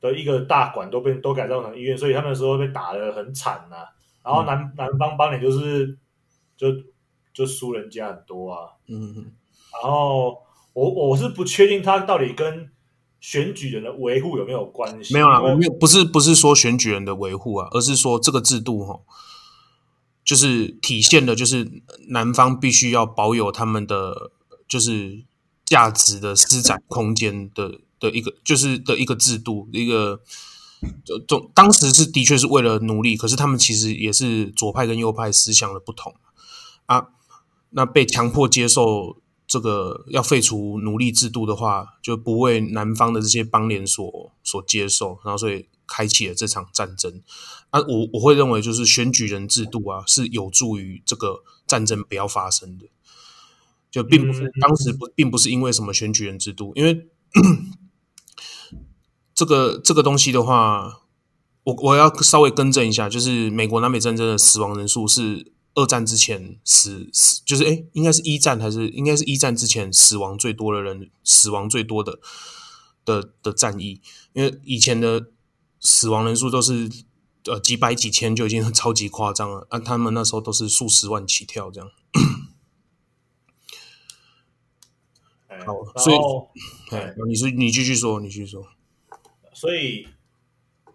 [0.00, 3.84] 的一个大馆都被都改造成医院，所以他们那时候被打得很惨呐、啊。
[4.22, 5.96] 然后南、嗯、南方邦联就是
[6.56, 6.66] 就
[7.32, 8.72] 就输人家很多啊。
[8.88, 9.32] 嗯嗯。
[9.82, 10.36] 然后
[10.74, 12.70] 我我是不确定他到底跟
[13.20, 15.14] 选举人的维护有没有关系。
[15.14, 19.00] 没有啊，我没有，不是不是说选举人的维护啊，而是说这个制度哈。
[20.30, 24.30] 就是体现的，就是南方必须要保有他们的
[24.68, 25.24] 就是
[25.64, 30.20] 价值的施展空间的的一个，就是的一个制度，一个
[31.26, 36.14] 总当时是的确是为了奴隶，可是他们其实也是左派跟右派思想的不同
[36.86, 37.08] 啊。
[37.70, 39.16] 那被强迫接受
[39.48, 45.66] 这个要废除奴隶制度的话，就不为南方的这些邦联所所接受，然后所以。
[45.90, 47.20] 开启了这场战争
[47.70, 47.80] 啊！
[47.80, 52.86] 我我会认为，就是选举人制度啊，是有助于这个战争不要发生的。
[53.90, 57.08] 就并不是当时不，并不是因为什么选举人制度，因为
[59.34, 61.00] 这个这个东西的话，
[61.64, 72.20] 我我要稍微更正一下，就是美国南北战争的死亡人数是二战之前死死，就是诶，应该是一战还是应该是一战之前死亡最多的人，死亡最多的
[73.04, 74.00] 的的战役，
[74.34, 75.26] 因为以前的。
[75.80, 76.88] 死亡人数都是
[77.46, 81.90] 呃几百几千就已经 超级夸张了，按、啊、他们那时候都是数十万起跳这样。
[85.66, 88.66] 好，所以，哎，你说你继续说，你继续说。
[89.52, 90.06] 所以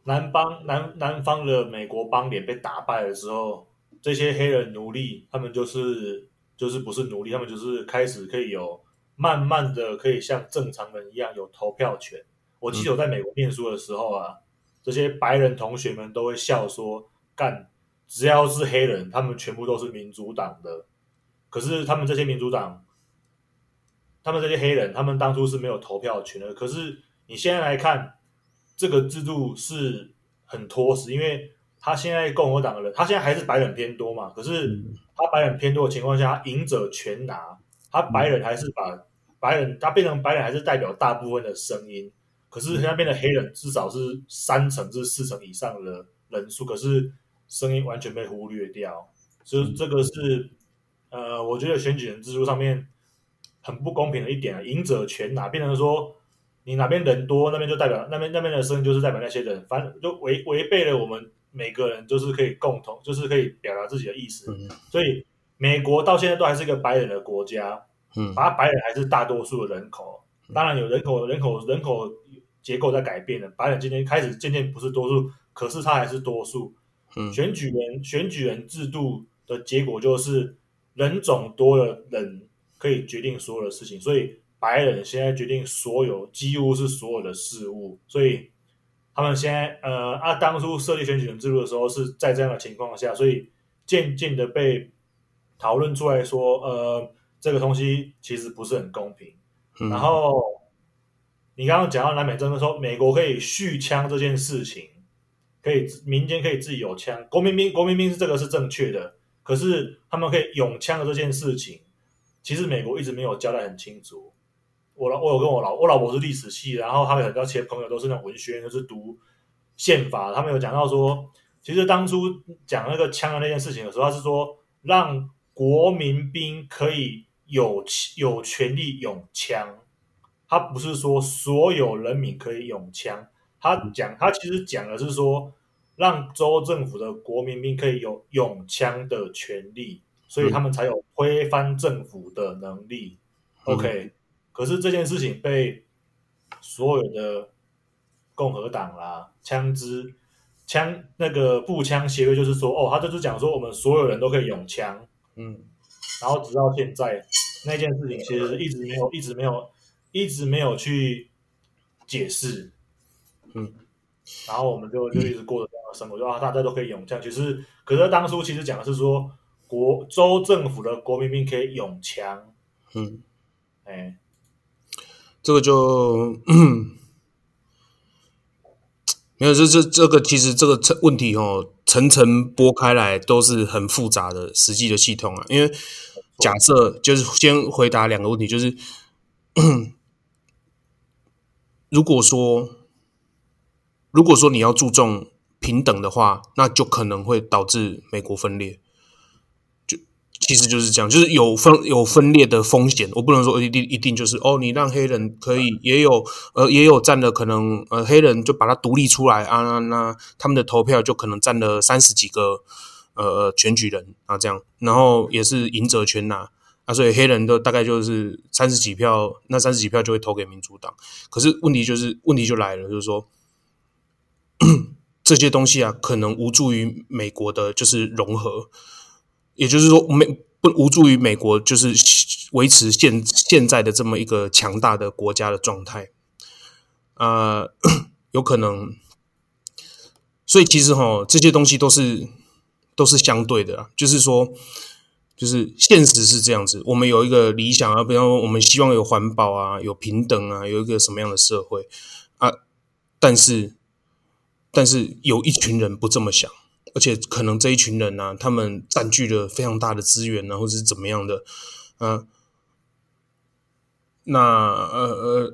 [0.05, 3.67] 南方南南方的美国邦联被打败的时候，
[4.01, 8.83] 这些黑人奴隶他们就是就是不是奴隶，他们就是开始可以有
[9.15, 12.23] 慢慢的可以像正常人一样有投票权。
[12.59, 14.37] 我记得我在美国念书的时候啊。
[14.39, 14.44] 嗯
[14.85, 17.71] 这些白人同学们都会笑说：“干，
[18.07, 20.85] 只要是黑人，他们全部都是民主党的。
[21.49, 22.85] 可是他们这些民主党，
[24.23, 26.53] 他们这些黑人，他们当初是没有投票权的。
[26.53, 28.13] 可是你现在来看，
[28.77, 30.13] 这个制度是
[30.45, 34.29] 很拖实，因为他现在共和党的人，他现在还是白人偏多嘛。
[34.35, 34.79] 可是
[35.15, 37.57] 他白人偏多的情况下，赢者全拿，
[37.91, 39.03] 他白人还是把
[39.39, 42.11] 白人，他变成白人还是代表大部分的声音。”
[42.55, 43.99] 可是那边的黑人至少是
[44.29, 47.11] 三成至四成以上的人数，可是
[47.49, 49.11] 声音完全被忽略掉，
[49.43, 50.49] 所以这个是
[51.09, 52.87] 呃，我觉得选举人制度上面
[53.61, 56.15] 很不公平的一点啊，赢者全拿，变成说
[56.63, 64.49] 你哪边人多，那边就代表那边那边的声音就是代表那些人，反正就违违背了我们每个人就是可以共同，就是可以表达自己的意思。
[64.53, 65.25] 嗯、所以
[65.57, 67.85] 美国到现在都还是一个白人的国家，
[68.15, 70.23] 嗯，把白人还是大多数的人口。
[70.53, 72.07] 当然有人口人口人口
[72.65, 76.73] 结构在改变了，白人今天开始渐渐不是多数，可是他还是多数。
[77.15, 80.57] 嗯，选举人选举人制度的结果就是
[80.95, 82.41] 人种多了人
[82.79, 88.49] 可以决定所有的事情，所以白人现在决定所有几乎是所有的事物，所以
[89.13, 93.47] 他们现在呃啊当初设立选举人制度的时候是在这样的情况下，所以
[93.85, 94.89] 渐渐的被
[95.59, 99.31] 讨论出来说，呃，这个东西其实不是很公平。
[99.79, 100.41] 嗯、然后
[101.57, 104.89] 你刚刚讲到南美洲的时候，美国可以续枪这件事情，
[105.61, 111.81] 可以民间可以自己有枪，国民兵国民兵是这个是正确的，可是他们可以拥枪的这件事情，
[112.43, 114.33] 其实美国一直没有交代很清楚。
[114.95, 119.17] 我老我有跟我老我老婆是历史系，然后他们很多前朋友都是那种文学，就是读
[119.77, 121.31] 宪法，他们有讲到说，
[121.61, 122.23] 其实当初
[122.67, 127.25] 讲那个枪的那件事情的时候，他是说让国民兵可以。
[127.47, 127.85] 有
[128.15, 129.77] 有权利拥枪，
[130.55, 133.27] 他不是说所有人民可以拥枪，
[133.59, 135.51] 他讲他其实讲的是说，
[135.97, 143.17] 让州政府的国民兵可以有拥枪的权利，所以他们才有推翻政府的能力。
[143.65, 144.13] 嗯、OK，
[144.53, 145.83] 可是这件事情被
[146.61, 147.49] 所有的
[148.33, 150.15] 共和党啦、枪支、
[150.65, 155.65] 枪那个步枪协会就是说，哦，他就是讲说我们所有人都可以拥枪，嗯。
[156.21, 157.21] 然后直到现在，
[157.65, 159.69] 那件事情其实一直没有、一直没有、
[160.15, 161.29] 一直没有去
[162.07, 162.71] 解释，
[163.53, 163.73] 嗯，
[164.47, 167.21] 然后我们就就一直过着这样的生活，就啊，大家都可以拥枪。
[167.21, 169.29] 其实，可是当初其实讲的是说，
[169.67, 172.53] 国州政府的国民兵可以涌枪，
[172.93, 173.21] 嗯，
[173.83, 174.15] 哎，
[175.43, 176.39] 这个就。
[179.37, 185.45] 没有，这这这个其实这个问题哦，层层剥开来都是很复杂的实际的系统啊。
[185.49, 185.69] 因为
[186.37, 188.73] 假设就是先回答两个问题，就是
[191.95, 192.69] 如果说
[194.11, 195.27] 如果说你要注重
[195.59, 198.79] 平等的话，那就可能会导致美国分裂。
[199.87, 199.97] 就
[200.39, 203.09] 其实就是这样，就是有分有分裂的风险。
[203.13, 206.23] 我不能说一定一定就是哦，你让黑人可以也有
[206.53, 212.63] 呃也有占了可能呃黑人就把它独立出来啊，那那他们的投票就可能占了三十几个
[213.15, 216.51] 呃选举人啊这样，然后也是赢者全拿
[216.85, 220.93] 啊，所以黑人都大概就是三十几票，那三十几票就会投给民主党。
[221.29, 223.27] 可是问题就是问题就来了，就是说
[225.23, 228.69] 这些东西啊，可能无助于美国的就是融合。
[229.55, 230.25] 也就是说，美
[230.59, 231.95] 不无助于美国，就是
[232.51, 236.09] 维持现现在的这么一个强大的国家的状态，
[237.13, 237.73] 呃，
[238.31, 238.93] 有可能。
[240.45, 242.27] 所以其实哈，这些东西都是
[242.95, 244.53] 都是相对的，就是说，
[245.35, 246.81] 就是现实是这样子。
[246.85, 251.87] 我们有一个理想啊，比方说，我们希望有环保啊，有平等啊，有一个什么样的社会
[252.37, 252.51] 啊？
[253.19, 253.75] 但是，
[254.71, 256.49] 但是有一群人不这么想。
[256.93, 261.43] 而且可能这一群人呢、啊，他们占据了非常大的资源呢，或者是怎么样的，
[261.99, 262.25] 嗯、
[264.23, 265.51] 那呃呃，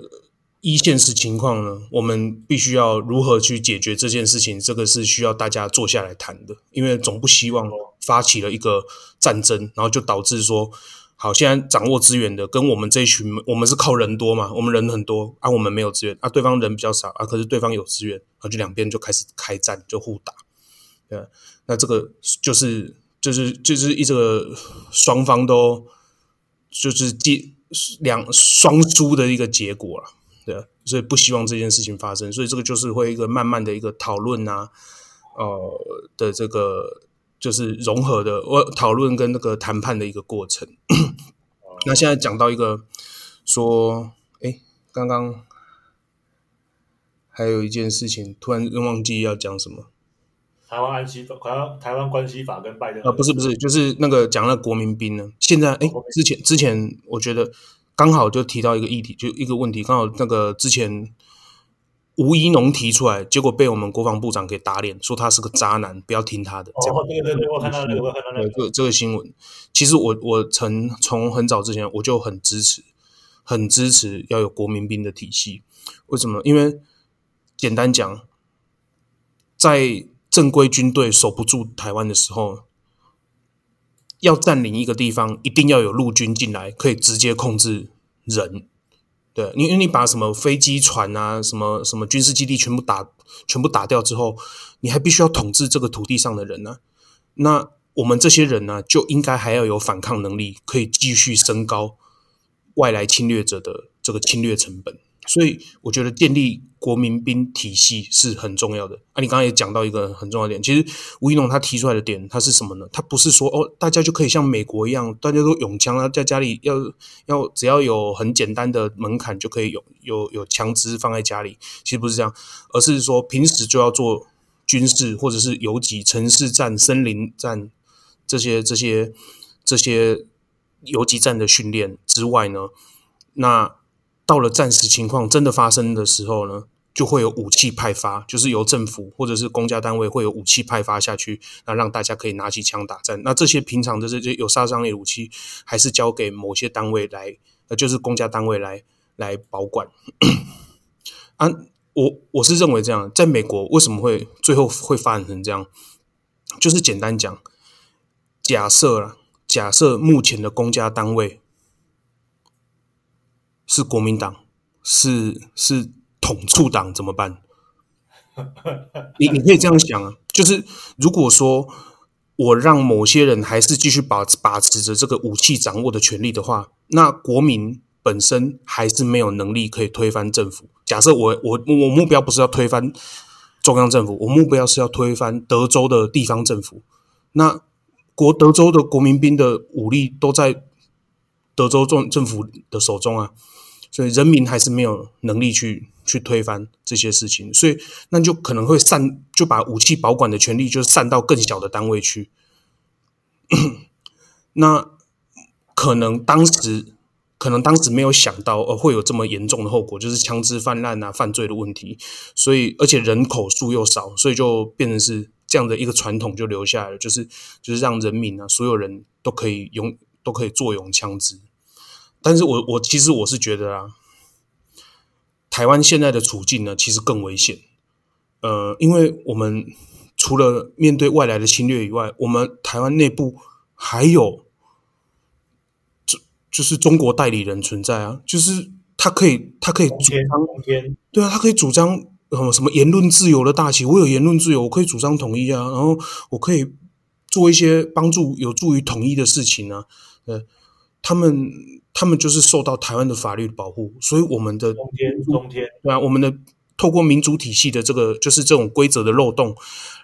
[0.62, 4.60] 一现实情况呢，我们必须要如何去解决这件事情？
[4.60, 8.84] 这个是需要大家坐下来谈的，因为总不希望发起了一个
[9.20, 10.72] 战争，然后就导致说，
[11.16, 20.34] 好，现在掌握资源的跟我们这一群，我们是靠人多嘛，我们人很多啊，我们没有资源啊，对方人比较少啊，可是对方有资源，然后就两边就开始开战，就互打。
[21.10, 21.20] 对，
[21.66, 24.56] 那这个就是就是就是一这个
[24.92, 25.88] 双方都
[26.70, 27.54] 就是几
[28.00, 30.08] 两双输的一个结果了，
[30.46, 34.70] 对，所以不希望这件事情发生，所以这个就是会一个慢慢的一个讨论啊，
[35.38, 35.80] 呃
[36.18, 37.02] 的这个
[37.40, 40.68] 就是融合的我讨论跟那个谈判的一个过程。
[41.86, 42.82] 那现在讲到一个
[43.46, 44.12] 说，
[44.42, 44.60] 哎，
[44.92, 45.44] 刚刚
[47.30, 49.86] 还有一件事情，突然忘记要讲什么。
[50.68, 55.30] 台湾安息法，台湾台湾关系法跟拜登啊，不是不是，就是那个讲那个国民兵呢。
[55.40, 57.52] 现在哎，之前之前我觉得
[57.96, 61.14] 刚好就提到一个议题，就一个问题，刚好那个之前
[62.16, 66.72] 吴怡农提出来，结果被我们国防部长给打脸，说他是个渣男，不要听他的。
[66.82, 69.34] 这样哦，对对对，我看到那个，我看到那个，这个这个新闻，
[69.74, 72.84] 其实我我曾从很早之前我就很支持，
[73.44, 75.64] 很支持要有国民兵的体系。
[76.08, 76.42] 为什么？
[76.44, 76.80] 因为
[77.56, 78.22] 简单讲，
[79.58, 82.60] 在正规军队守不住台湾的时候，
[84.22, 87.90] 要占领一个地方，一定要有陆军进来，可以直接控制
[88.24, 88.68] 人，
[89.34, 93.10] 对，因为你把什么飞机、船啊，什么什么军事基地全部打
[93.46, 94.38] 全部打掉之后，
[94.80, 96.78] 你还必须要统治这个土地上的人呢、
[97.36, 101.98] 那我们这些人呢、就应该还要有反抗能力，可以继续升高
[102.76, 104.98] 外来侵略者的这个侵略成本。
[105.28, 108.96] 所以，我觉得建立国民兵体系是很重要的。
[109.14, 110.84] 啊，你刚刚也讲到一个很重要的点，其实
[111.20, 112.88] 吴一农他提出来的点，他是什么呢？
[112.92, 116.76] 他不是说哦，大家就可以像美国一样，大家都拥枪啊，在家里要
[117.28, 121.60] 要只要有很简单的门槛就可以有有有枪支放在家里。
[121.84, 122.34] 其实不是这样，
[122.74, 124.26] 而是说平时就要做
[124.66, 127.70] 军事或者是游击、城市战、森林战
[128.26, 129.14] 这些这些
[129.64, 130.26] 这些
[130.84, 132.70] 游击战的训练之外呢，
[133.36, 133.76] 那。
[134.32, 136.64] 到了战时情况真的发生的时候呢，
[136.94, 143.22] 就会有武器派发，就是由政府或者是公家单位会有武器派发下去，那让大家可以拿起枪打战。
[143.26, 145.30] 那这些平常的这些有杀伤力武器，
[145.66, 147.36] 还是交给某些单位来，
[147.68, 148.84] 呃，就是公家单位来
[149.18, 149.90] 来保管。
[151.36, 151.50] 啊，
[151.92, 155.66] 我我是认为这样，在美国为什么会最后会发展成这样？
[156.58, 157.38] 就是简单讲，
[158.42, 161.41] 假设啦，假设目前的公家单位。
[163.74, 164.36] 是国民党，
[164.84, 167.38] 是是统促党怎么办？
[169.18, 170.66] 你你可以这样想啊，就是
[170.98, 171.70] 如果说
[172.36, 180.66] 我让某些人还是继续把把持着这个武器掌握的权利的话，那国民本身还是没有能力可以推翻政府。
[180.84, 182.92] 假设我我我目标不是要推翻
[183.64, 186.82] 中央政府，我目标是要推翻德州的地方政府。
[187.32, 187.62] 那
[188.16, 190.62] 国德州的国民兵的武力都在
[191.56, 193.32] 德州政政府的手中啊。
[193.92, 197.78] 所以人民还是没有能力去去推翻这些事情，所以
[198.10, 202.30] 那就可能会散，就把武器保管的权利就散到更小的单位去。
[204.54, 204.90] 那
[205.76, 206.94] 可能当时
[207.38, 211.98] 可能当时没有想到，呃，会有这么严重的后果，就是枪支泛滥啊、犯罪的问题。
[212.34, 217.28] 所以而且人口数又少，所以就变成是这样的一个传统就留下来了，就是
[217.62, 221.42] 就是让人民啊，所有人都可以用都可以坐拥枪支。
[222.24, 223.86] 但是我我其实我是觉得啊，
[225.50, 227.60] 台湾现在的处境呢，其实更危险。
[228.42, 229.66] 呃，因为我们
[230.16, 233.36] 除了面对外来的侵略以外，我们台湾内部
[233.74, 234.46] 还有，
[236.06, 236.20] 就
[236.52, 240.18] 就是中国代理人存在啊，就是他可以他可以主张，
[241.12, 241.98] 对啊，他可以主张
[242.32, 245.98] 什么什么言论自由的大旗，我有言论自由，我可以主张统一啊，然后
[246.30, 246.74] 我可以
[247.28, 249.86] 做一些帮助有助于统一的事情啊，
[250.26, 250.44] 呃，
[251.02, 251.81] 他们。
[251.94, 256.34] 他们就是受到台湾的法律的保护，所以我们的中天中天对啊，我们的
[256.78, 259.56] 透过民主体系的这个就是这种规则的漏洞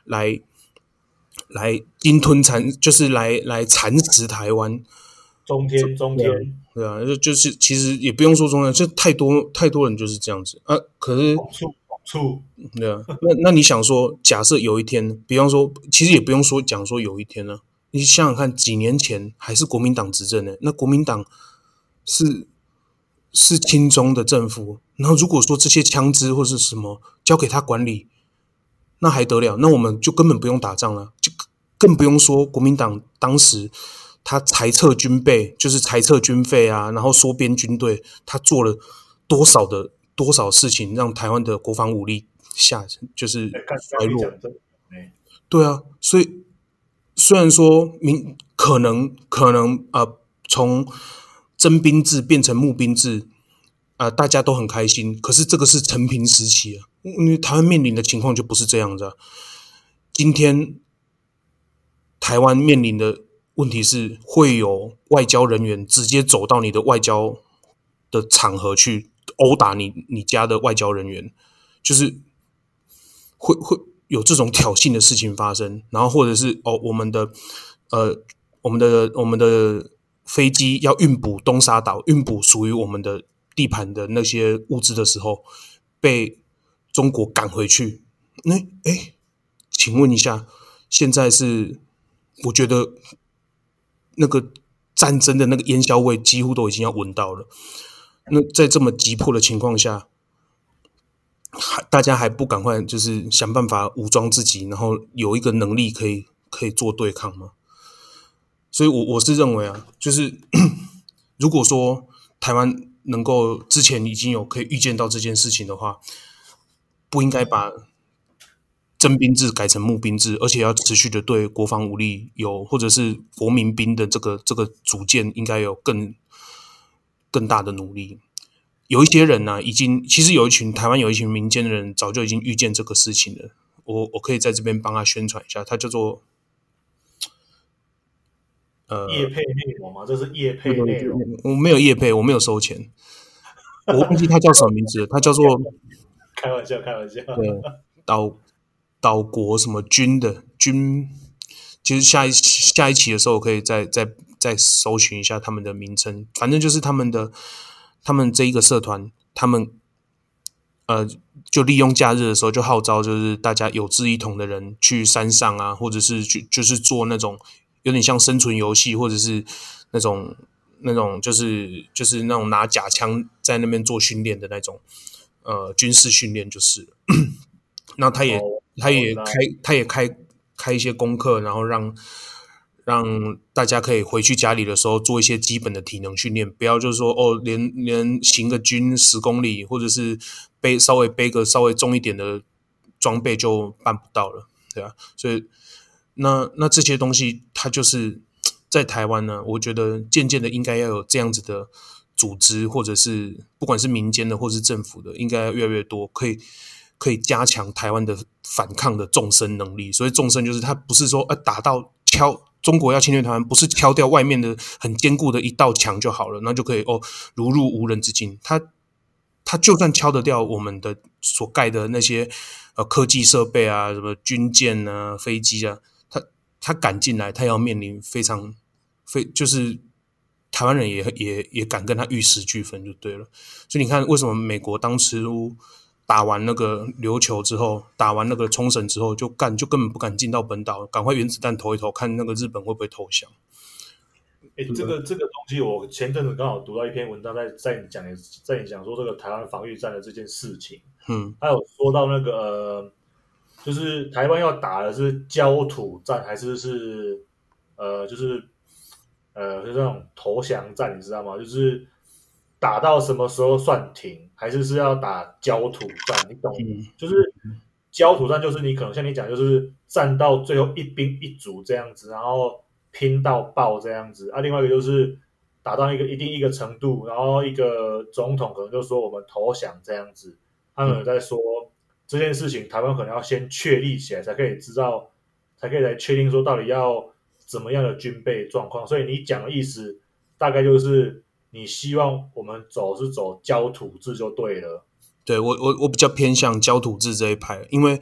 [0.03, 0.39] 来
[1.47, 4.83] 来鲸吞蚕，就是来来蚕食台湾。
[5.45, 6.29] 中天中天
[6.75, 10.77] 对啊，就就是其实也不用说中天，就太多太多人就是这样子啊。
[10.99, 11.73] 可是处
[12.03, 12.41] 处
[12.75, 17.59] 对啊，那那你想说，假设有一天，比方说，其实也不用说讲说有一天呢，
[17.91, 21.25] 你想想看，几年前还是国民党执政呢，那国民党。
[22.07, 22.47] 是
[23.33, 28.07] 是亲中的政府，然后如果说这些枪支或是什么交给他管理，
[28.99, 29.57] 那还得了？
[29.57, 31.29] 那我们就根本不用打仗了，就
[31.77, 33.69] 更不用说国民党当时
[34.23, 38.79] 他裁撤军备，就是裁撤军费啊，然后缩编军队，他做了
[39.27, 44.23] 多少的多少事情，让台湾的国防武力下就是衰弱。
[45.49, 46.45] 对啊，所以
[47.15, 50.87] 虽然说民可能可能啊、呃、从。
[51.57, 53.27] 征兵制变成募兵制，
[53.97, 55.19] 啊、大家都很开心。
[55.19, 59.13] 可是这个是承平时期啊，因为台湾面临的情况就不是这样子啊。
[60.13, 60.79] 今天
[62.19, 63.23] 台湾面临的
[63.55, 67.39] 问题是，会有外交人员直接走到你的外交
[68.11, 71.33] 的场合去殴打你你家的外交人员，
[71.81, 72.19] 就是
[73.35, 73.77] 会会
[74.07, 75.81] 有这种挑衅的事情发生。
[75.89, 77.31] 然后或者是哦，我们的
[77.89, 78.21] 呃，
[78.61, 79.96] 我们的我们的。
[80.27, 83.23] 飞机要运补东沙岛，运补属于我们的
[83.55, 85.43] 地盘的那些物资的时候，
[86.01, 86.37] 被
[86.91, 88.03] 中国赶回去。
[88.43, 89.13] 那哎，
[89.71, 90.45] 请问一下，
[90.89, 91.79] 现在是
[92.43, 92.93] 我觉得
[94.17, 94.51] 那个
[94.93, 97.47] 战争的那个烟硝味几乎都已经要闻到了。
[98.29, 100.07] 那在这么急迫的情况下，
[101.51, 107.53] 还大家还不赶快就是想办法武装自己，然后有一个能力可以可以做对抗吗？
[108.77, 110.39] 所以我，我是认为啊，就是
[111.37, 112.07] 如果说
[112.39, 112.75] 台湾
[113.05, 115.97] 能够之前已经有可以预见到这件事情的话，
[117.09, 117.71] 不应该把
[118.99, 126.13] 征兵制改成募兵制，而且要持续的对国防武力有或者是国民兵的这个这个组建应该有更
[127.31, 128.19] 更大的努力。
[128.85, 133.49] 有一些人呢、啊，已经其实有一群台湾有一群民间的人，早就已经预见这个事情了。
[133.85, 136.21] 我我可以在这边帮他宣传一下，他叫做
[138.87, 140.05] 呃业配内容吗？
[140.05, 142.89] 这是业配内容，我没有业配，我没有收钱。
[143.85, 145.45] 我忘记他叫什么名字，他叫做
[146.35, 147.21] 开玩笑，开玩笑。
[147.35, 147.61] 对，
[148.05, 148.37] 岛
[148.99, 151.09] 岛国什么军的军，
[151.83, 154.09] 其实下一下一期的时候，我可以再再
[154.39, 157.31] 再搜寻一下他们的名称，反正就是他们的。
[158.03, 159.69] 他们这一个社团，他们
[160.85, 161.05] 呃，
[161.51, 167.37] 就利用假日的时候，就号召就是大家有志一同的人去山上啊，或者是去就是做那种
[167.87, 169.45] 有点像生存游戏，或者是
[169.91, 170.35] 那种
[170.81, 174.81] 那种就是就是那种拿假枪在那边做训练的那种
[175.43, 176.89] 呃军事训练，就是。
[177.97, 178.43] 那他也、哦、
[178.77, 179.23] 他也开
[179.63, 180.17] 他也开
[180.57, 181.95] 开一些功课，然后让。
[182.87, 190.17] 让大家可以回去家里的时候做一些基本的体能训练，不要就是说哦，连连行个军十公里，或者是
[190.61, 192.41] 背稍微背个稍微重一点的
[192.97, 194.95] 装备就办不到了，对啊。
[195.17, 195.43] 所以
[196.17, 198.21] 那那这些东西，它就是
[198.69, 201.67] 在台湾呢，我觉得渐渐的应该要有这样子的
[202.15, 206.37] 组织，或者是不管是民间的或是政府的，应该越来越多，可以
[206.97, 209.91] 可以加强台湾的反抗的纵深能力。
[209.91, 212.43] 所以纵深就是它不是说呃打到敲。
[212.59, 216.99] 中国要侵略台湾，不是敲掉外面的很坚固的一道墙就好了，那就可以哦，
[217.33, 218.37] 如入无人之境。
[218.43, 218.59] 它
[219.45, 222.29] 它就算敲得掉我们的所盖的那些
[222.75, 225.77] 呃科技设备啊，什么军舰啊、飞机啊，
[226.59, 228.53] 他他敢进来，他要面临非常
[229.05, 229.79] 非就是
[230.51, 233.25] 台湾人也也也敢跟他玉石俱焚就对了。
[233.69, 235.23] 所以你看，为什么美国当时
[236.05, 243.29] 打完那个琉球之后，打完那个冲绳之后，就干就根本不敢进到本岛，赶快原子弹投一投，看那个日本会不会投降。
[244.55, 248.03] 哎、欸，这个这个东西，我前阵子刚好读到一篇文章在，在在讲
[248.43, 250.81] 在你讲说这个台湾防御战的这件事情。
[251.07, 252.93] 嗯，还有说到那个，呃、
[253.67, 257.23] 就是台湾要打的是焦土战，还是是
[257.75, 258.43] 呃，就是
[259.33, 261.37] 呃，就是那种投降战，你知道吗？
[261.37, 261.87] 就是。
[262.59, 264.31] 打到什么时候算停？
[264.33, 266.27] 还是是要打焦土战？
[266.27, 266.51] 你懂？
[266.59, 267.13] 嗯、就是
[267.91, 274.31] 焦土战，就是你可能像你讲，就是战到最后一兵一卒这样子，然后拼到爆这样子。
[274.31, 275.19] 啊，另外一个就是
[275.61, 280.35] 打到一个一定一个程度，然后一个总统可能就说我们投降这样子。
[280.73, 281.66] 他们有在说、嗯、
[282.07, 285.11] 这件事情，台湾可能要先确立起来，才可以知道，
[285.57, 287.05] 才可以来确定说到底要
[287.37, 288.87] 怎么样的军备状况。
[288.87, 289.99] 所以你讲的意思
[290.37, 291.23] 大概就是。
[291.51, 294.85] 你希望我们走是走焦土制就对了。
[295.23, 298.01] 对，我我我比较偏向焦土制这一派，因为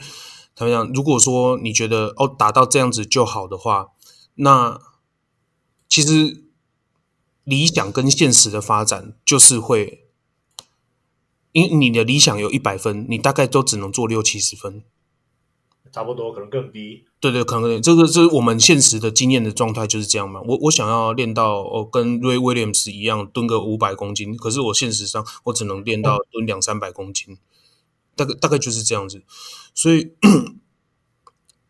[0.55, 3.91] 他们讲，如果说你觉得哦打到这样子就好的话，
[4.33, 4.81] 那
[5.87, 6.43] 其实
[7.43, 10.04] 理想跟现实的发展就是会，
[11.55, 14.83] 因为你的理想有一百分，你大概都只能做六七十分。
[15.89, 17.05] 差不多，可能更低。
[17.21, 20.41] 对对，可能这个是我们现实的经验的状态就是这样嘛。
[20.41, 27.37] 我我想要练到哦，跟 Ray Williams 一样蹲个五百公斤，可是我现实上我只能练到蹲两三百公斤，
[28.17, 29.23] 大概大概就是这样子，
[29.73, 30.11] 所以。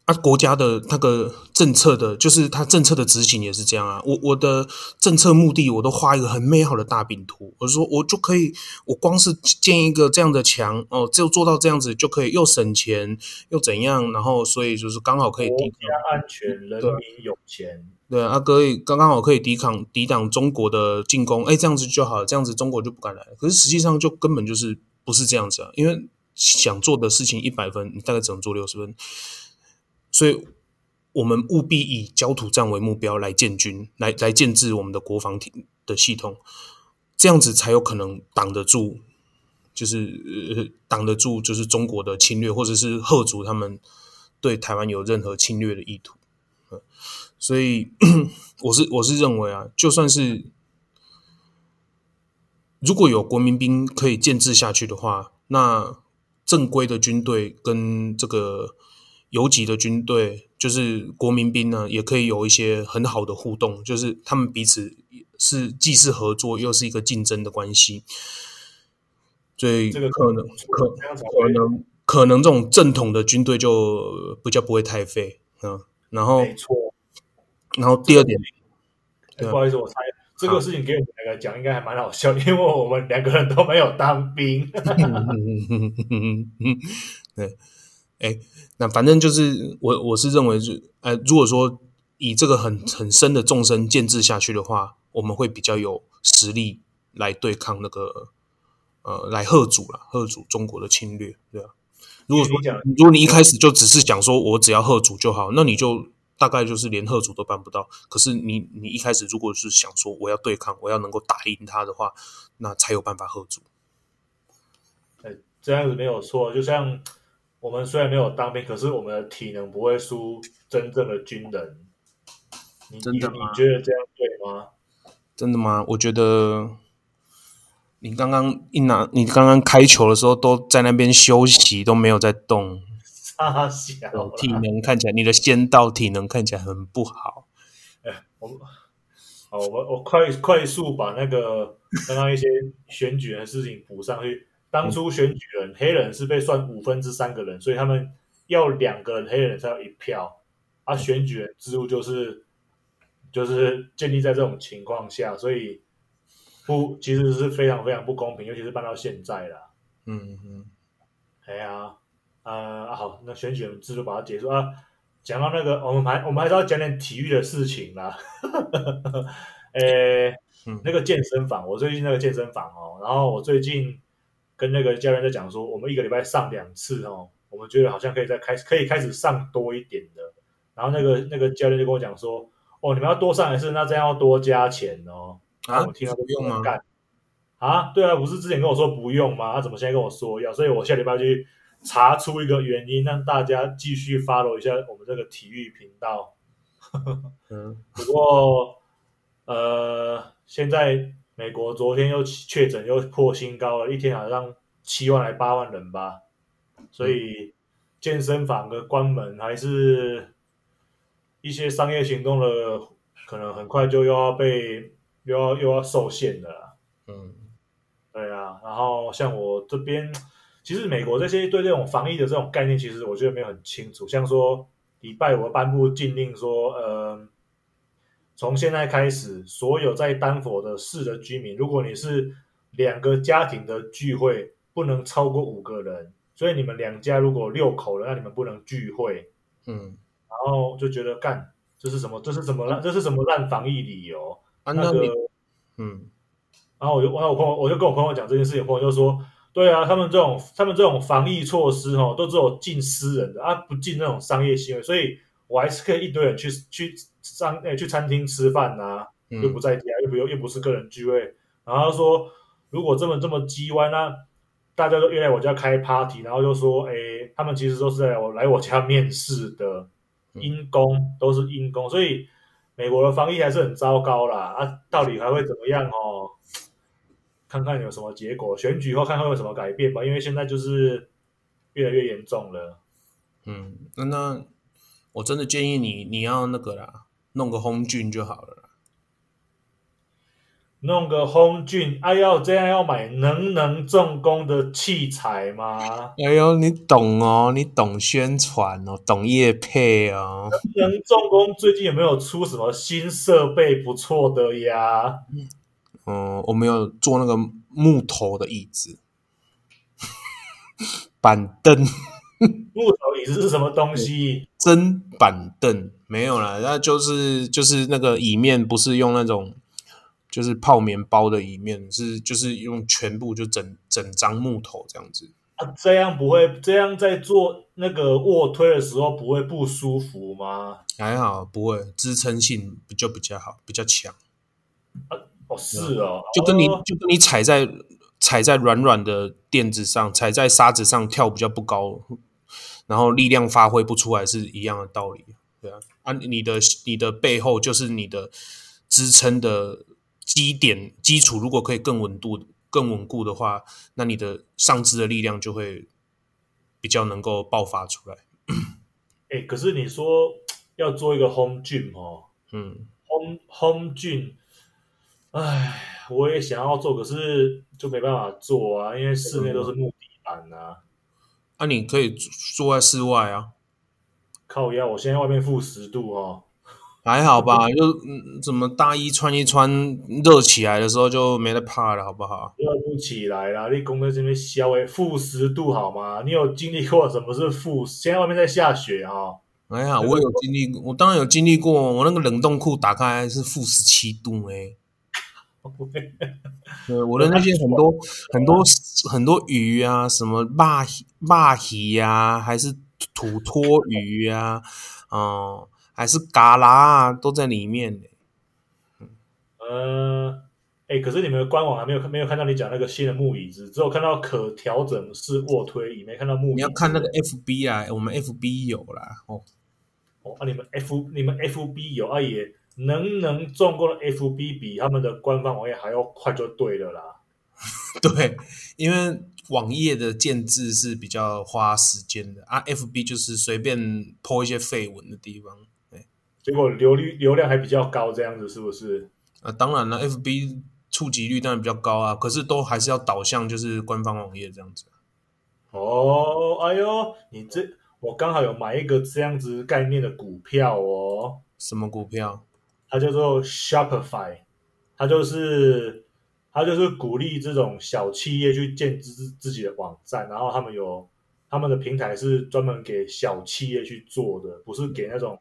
[0.06, 4.00] 啊，国家的那个政策的，就是他政策的执行也是这样啊。
[4.06, 4.68] 我我的
[5.00, 7.56] 政策目的，我都画一个很美好的大饼图。
[7.58, 8.54] 我说我就可以，
[8.86, 13.18] 我光是建一个这样的墙哦，就做到这样子就可以，又省钱
[13.50, 14.12] 又怎样？
[14.12, 15.80] 然后所以就是刚好可以抵抗
[16.12, 17.90] 安全，人民有钱。
[18.08, 21.46] 对啊，可以刚刚好可以抵抗抵挡中国的进攻。
[21.46, 23.26] 哎，这样子就好，这样子中国就不敢来。
[23.40, 28.94] 可是实际上就根本就是不是这样子啊，因为想做的事情一百分，你大概只能做六十分。
[30.18, 30.48] 所以，
[31.12, 36.38] 我们务必以焦土战为目标来建军，来来建制我们的国防体的系统，
[37.18, 39.00] 这样子才有可能挡得住，
[39.74, 43.78] 就是挡得住，就是中国的侵略，或者是吓阻他们
[44.40, 46.16] 对台湾有任何侵略的意图。
[47.38, 47.92] 所以，
[48.64, 50.46] 我是我是认为啊，就算是
[52.80, 55.98] 如果有国民兵可以建制下去的话，那
[56.46, 58.78] 正规的军队跟这个。
[59.30, 64.96] 游击的军队就是国民兵呢，也可以有一些很好的互动，就是他们彼此
[65.38, 68.04] 是既是合作，又是一个竞争的关系。
[69.58, 75.80] 所以可能可可能可能这种正统的军队就比较不会太废嗯。
[76.10, 76.76] 然后没错，
[77.78, 78.40] 然后第二点，
[79.38, 79.94] 不好意思，我猜
[80.38, 84.70] 这个事情给我们两个讲应该还蛮好笑，因为我们两个人都没有当兵。
[87.36, 87.58] 对。
[88.20, 88.40] 哎，
[88.78, 91.80] 那反正就是我我是认为是，呃，如果说
[92.18, 98.30] 以这个很很深的纵深建制下去的话，我们会比较有实力来对抗那个
[99.02, 101.72] 呃来贺主了，贺主中国的侵略，对啊。
[102.28, 102.56] 如果说
[102.98, 106.08] 如果你一开始就只是想说我只要贺主就好，那你就
[106.38, 107.88] 大概就是连贺主都办不到。
[108.10, 112.14] 可是你你一开始如果是想说我要对抗，我要能够打赢他的话，
[112.58, 113.62] 那才有办法贺主。
[115.22, 116.52] 哎，这样子没有错。
[116.54, 117.00] 就像
[117.66, 120.40] 我们虽然没有当兵，可是我们的体能不会输
[120.70, 121.78] 真正的军人。
[122.92, 123.34] 你真的吗？
[123.34, 124.68] 你你觉得这样对吗？
[125.36, 125.84] 真的吗？
[125.88, 126.70] 我觉得。
[128.02, 132.84] 你刚刚一拿，你刚刚开球的时候都在那边休息，都没有在动。
[133.38, 137.48] 啊，小体能看起来，你的先到体能看起来很不好。
[138.04, 138.60] 哎，我们
[139.50, 142.48] 好，我我快快速把那个刚刚一些
[142.88, 144.46] 选举的事情补上去。
[144.76, 148.12] 当初选举人、嗯、黑人是被算五分之三个人，所以他们
[148.48, 150.42] 要两个人黑人才有一票。
[150.84, 152.46] 啊，选举人制度就是
[153.32, 155.82] 就是建立在这种情况下，所以。
[156.68, 159.70] 不，其实是非常非常不公平，尤其是办到现在了。
[160.08, 160.66] 嗯嗯，
[161.46, 161.96] 哎呀，
[162.42, 164.66] 呃，啊、好，那选举人制度把它结束啊。
[165.22, 168.18] 讲到那个，我们还我们还是要讲点体育的事情啦。
[169.78, 170.34] 诶，
[170.84, 174.02] 那个健身房，我最近那个健身房哦，然后我最近
[174.56, 180.22] 跟那个教练在讲说，我们一个礼拜上两次哦，我们觉得好像可以再开始，可以开始上多一点的。
[180.74, 182.50] 然后那个那个教练就跟我讲说，
[182.82, 185.40] 哦，你们要多上一次，那这样要多加钱哦。
[185.68, 186.62] 啊，我听到不用吗？
[187.58, 189.54] 啊，对啊，不是之前跟我说不用吗？
[189.54, 190.52] 他怎么现在跟我说要？
[190.54, 191.48] 所以我下礼拜去
[191.84, 196.36] 查出一个原因，让大家继续 follow 一下我们这个体育频道。
[197.50, 198.76] 嗯，不过
[199.46, 206.22] 呃，现在美国昨天又确诊又破新高了，一天好像七万来八万人吧。
[206.92, 207.54] 所以
[208.00, 210.34] 健身房的关门，还是
[211.42, 212.48] 一些商业行动的
[213.28, 214.92] 可能很快就又要被。
[215.26, 216.76] 又要又要受限的啦，
[217.08, 217.34] 嗯，
[218.14, 220.14] 对啊，然后像我这边，
[220.62, 224.08] 其实美国这些对这种防疫的这种概念，其实我觉得没有很清楚。
[224.08, 224.70] 像说
[225.00, 227.28] 礼拜五颁布禁令说，呃，
[228.36, 232.36] 从现在开始，所有在丹佛的市的居民，如果你是
[232.72, 239.30] 两个家庭的聚会，不能超过五个人，所以你们两家如果六口人，那你们不能聚会，
[239.68, 242.20] 嗯，然后就觉得干，这是什么？
[242.20, 242.82] 这是什么烂？
[242.82, 244.38] 这是什么烂防疫理由？
[244.64, 245.00] 啊、那个，
[245.78, 246.10] 嗯，
[246.78, 249.18] 然后我就，然后我朋友，我就跟我朋友讲这件事情，朋友就说，
[249.54, 255.18] 对啊，他们这种，他们这种防疫措施哦，都只有禁私人的啊，不禁那种商业行为，所以
[255.48, 261.20] 我还是可以一堆人去去商诶去餐厅吃饭呐、啊，又不在家，又不又又不是个人聚会，
[261.64, 262.32] 然后他说，
[262.70, 264.16] 如果这么这么叽歪，那
[264.76, 269.88] 大家都约来我家开 party，然后就说，诶，他们其实都是来我来我家面试的，
[270.34, 272.28] 因公都是因公，所以。
[272.78, 276.30] 美国的防疫还是很糟糕啦，啊，到底还会怎么样哦？
[277.48, 280.04] 看看有什么结果，选举后看看有什么改变吧。
[280.04, 281.08] 因为现在就是
[281.72, 282.78] 越来越严重了。
[283.46, 284.46] 嗯，那那
[285.16, 288.64] 我真的建议你，你要那个啦，弄个红菌就好了。
[290.82, 296.14] 弄个轰菌，哎、啊、要这样要买能能重工的器材吗？
[296.18, 300.50] 哎呦，你懂哦，你懂宣传哦，懂业配哦。
[300.76, 305.22] 能能重工最近有没有出什么新设备不错的呀？
[306.06, 307.38] 嗯，我没有做那个
[307.70, 309.00] 木头的椅子，
[311.22, 311.84] 板凳。
[312.76, 314.50] 木头椅子是什么东西？
[314.66, 319.54] 真板凳没有啦，那就是就是那个椅面不是用那种。
[320.28, 330.80] 就是泡棉包的椅面是，就是用全部就整整张木头这样子啊，这样不会这样在做那个卧推的时候不会不舒服吗？
[330.98, 334.14] 还好不会，支撑性就比较好，比较强。
[335.08, 335.16] 啊，
[335.48, 337.70] 哦是哦，就跟你就跟你踩在
[338.20, 342.02] 踩在软软的垫子上，踩在沙子上跳比较不高，
[342.88, 345.26] 然后力量发挥不出来是一样的道理。
[345.62, 348.30] 对啊，啊你的你的背后就是你的
[348.90, 349.86] 支撑的。
[350.26, 353.64] 基点基础如果可以更稳固、更稳固的话，
[353.94, 355.88] 那你的上肢的力量就会
[356.82, 358.18] 比较能够爆发出来。
[359.30, 360.34] 哎、欸，可是你说
[360.78, 364.34] 要做一个 home gym 哦，嗯，home home gym，
[365.30, 370.78] 哎，我也想要做，可是就没办法做啊，因为室内都是木地板啊。
[370.78, 370.78] 那、
[371.58, 372.16] 啊、你可以
[372.56, 373.50] 坐在室外啊。
[374.48, 376.44] 靠腰，我现在外面负十度哦。
[377.04, 379.70] 还好吧，就嗯，怎么大衣穿一穿，
[380.24, 382.56] 热起来的时候就没得怕了，好不好？
[382.58, 386.24] 热不起来啦，你公在这边消诶，负十度好吗？
[386.26, 387.86] 你有经历过什么是负？
[387.86, 389.40] 现在外面在下雪哈、哦。
[389.70, 394.76] 还好，我有经历过，我当然有经历过，我那个冷冻库打开是负十七度诶。
[396.88, 397.92] 对，我的那些很多
[398.32, 398.56] 很多
[399.12, 400.86] 很多鱼啊，什么鳗
[401.22, 402.72] 鳗鱼呀，还是
[403.14, 404.62] 土托鱼呀，
[405.10, 408.00] 哦、嗯，还是嘎啦啊，都在里面。
[409.00, 409.10] 嗯，
[409.60, 410.44] 呃，
[410.88, 416.54] 哎，可是你们的官网还没有没有看到你讲那个新的木椅子，只有看到可调整式卧推椅，没看到木。
[416.54, 419.24] 你要看那个 FB 啊，我们 FB 有啦。
[419.26, 419.42] 哦，
[420.22, 422.54] 哦，啊，你们 F 你们 FB 有啊也。
[422.76, 427.02] 能能中过的 FB 比他们的官方网页还要快就对了啦。
[428.02, 428.38] 对，
[428.76, 433.80] 因为网页的建制是比较花时间的啊，FB 就是随便
[434.22, 435.58] po 一些废文的地方，
[435.90, 436.06] 对，
[436.44, 439.10] 结果流率流量还比较高，这样子是不是？
[439.42, 440.62] 啊，当然了，FB
[440.92, 444.86] 触及率当然比较高啊，可是都还是要导向就是官方网页这样子。
[445.72, 447.66] 哦，哎呦，你这
[448.02, 451.40] 我刚好有买一个这样子概念的股票哦。
[451.58, 452.46] 什么股票？
[452.90, 454.38] 它叫做 Shopify，
[454.96, 456.06] 它就是
[456.54, 461.10] 它就是鼓励这种小企业去建自自己的网站，然后他们有
[461.50, 465.38] 他们的平台是专门给小企业去做的，不是给那种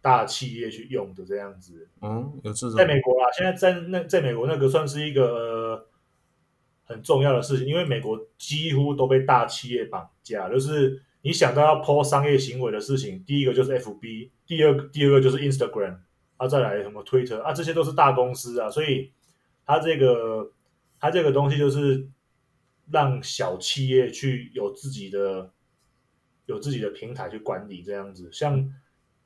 [0.00, 1.88] 大企业去用的这样子。
[2.02, 2.76] 嗯，有这种。
[2.76, 5.86] 在美国啦，现在在那在美国那个算是一个、呃、
[6.84, 15.96] 很重要的事情，因为美国几乎都被大企业绑架，就是你想到要 po 商业行为的事情，第一个就是 FB，第二个第二个就是 Instagram。
[16.44, 19.10] 啊，再来什么推特啊，这些都是大公司啊，所以
[19.64, 20.52] 它这个
[21.00, 22.06] 它这个东西就是
[22.90, 25.50] 让小企业去有自己的
[26.44, 28.70] 有自己的平台去管理这样子，像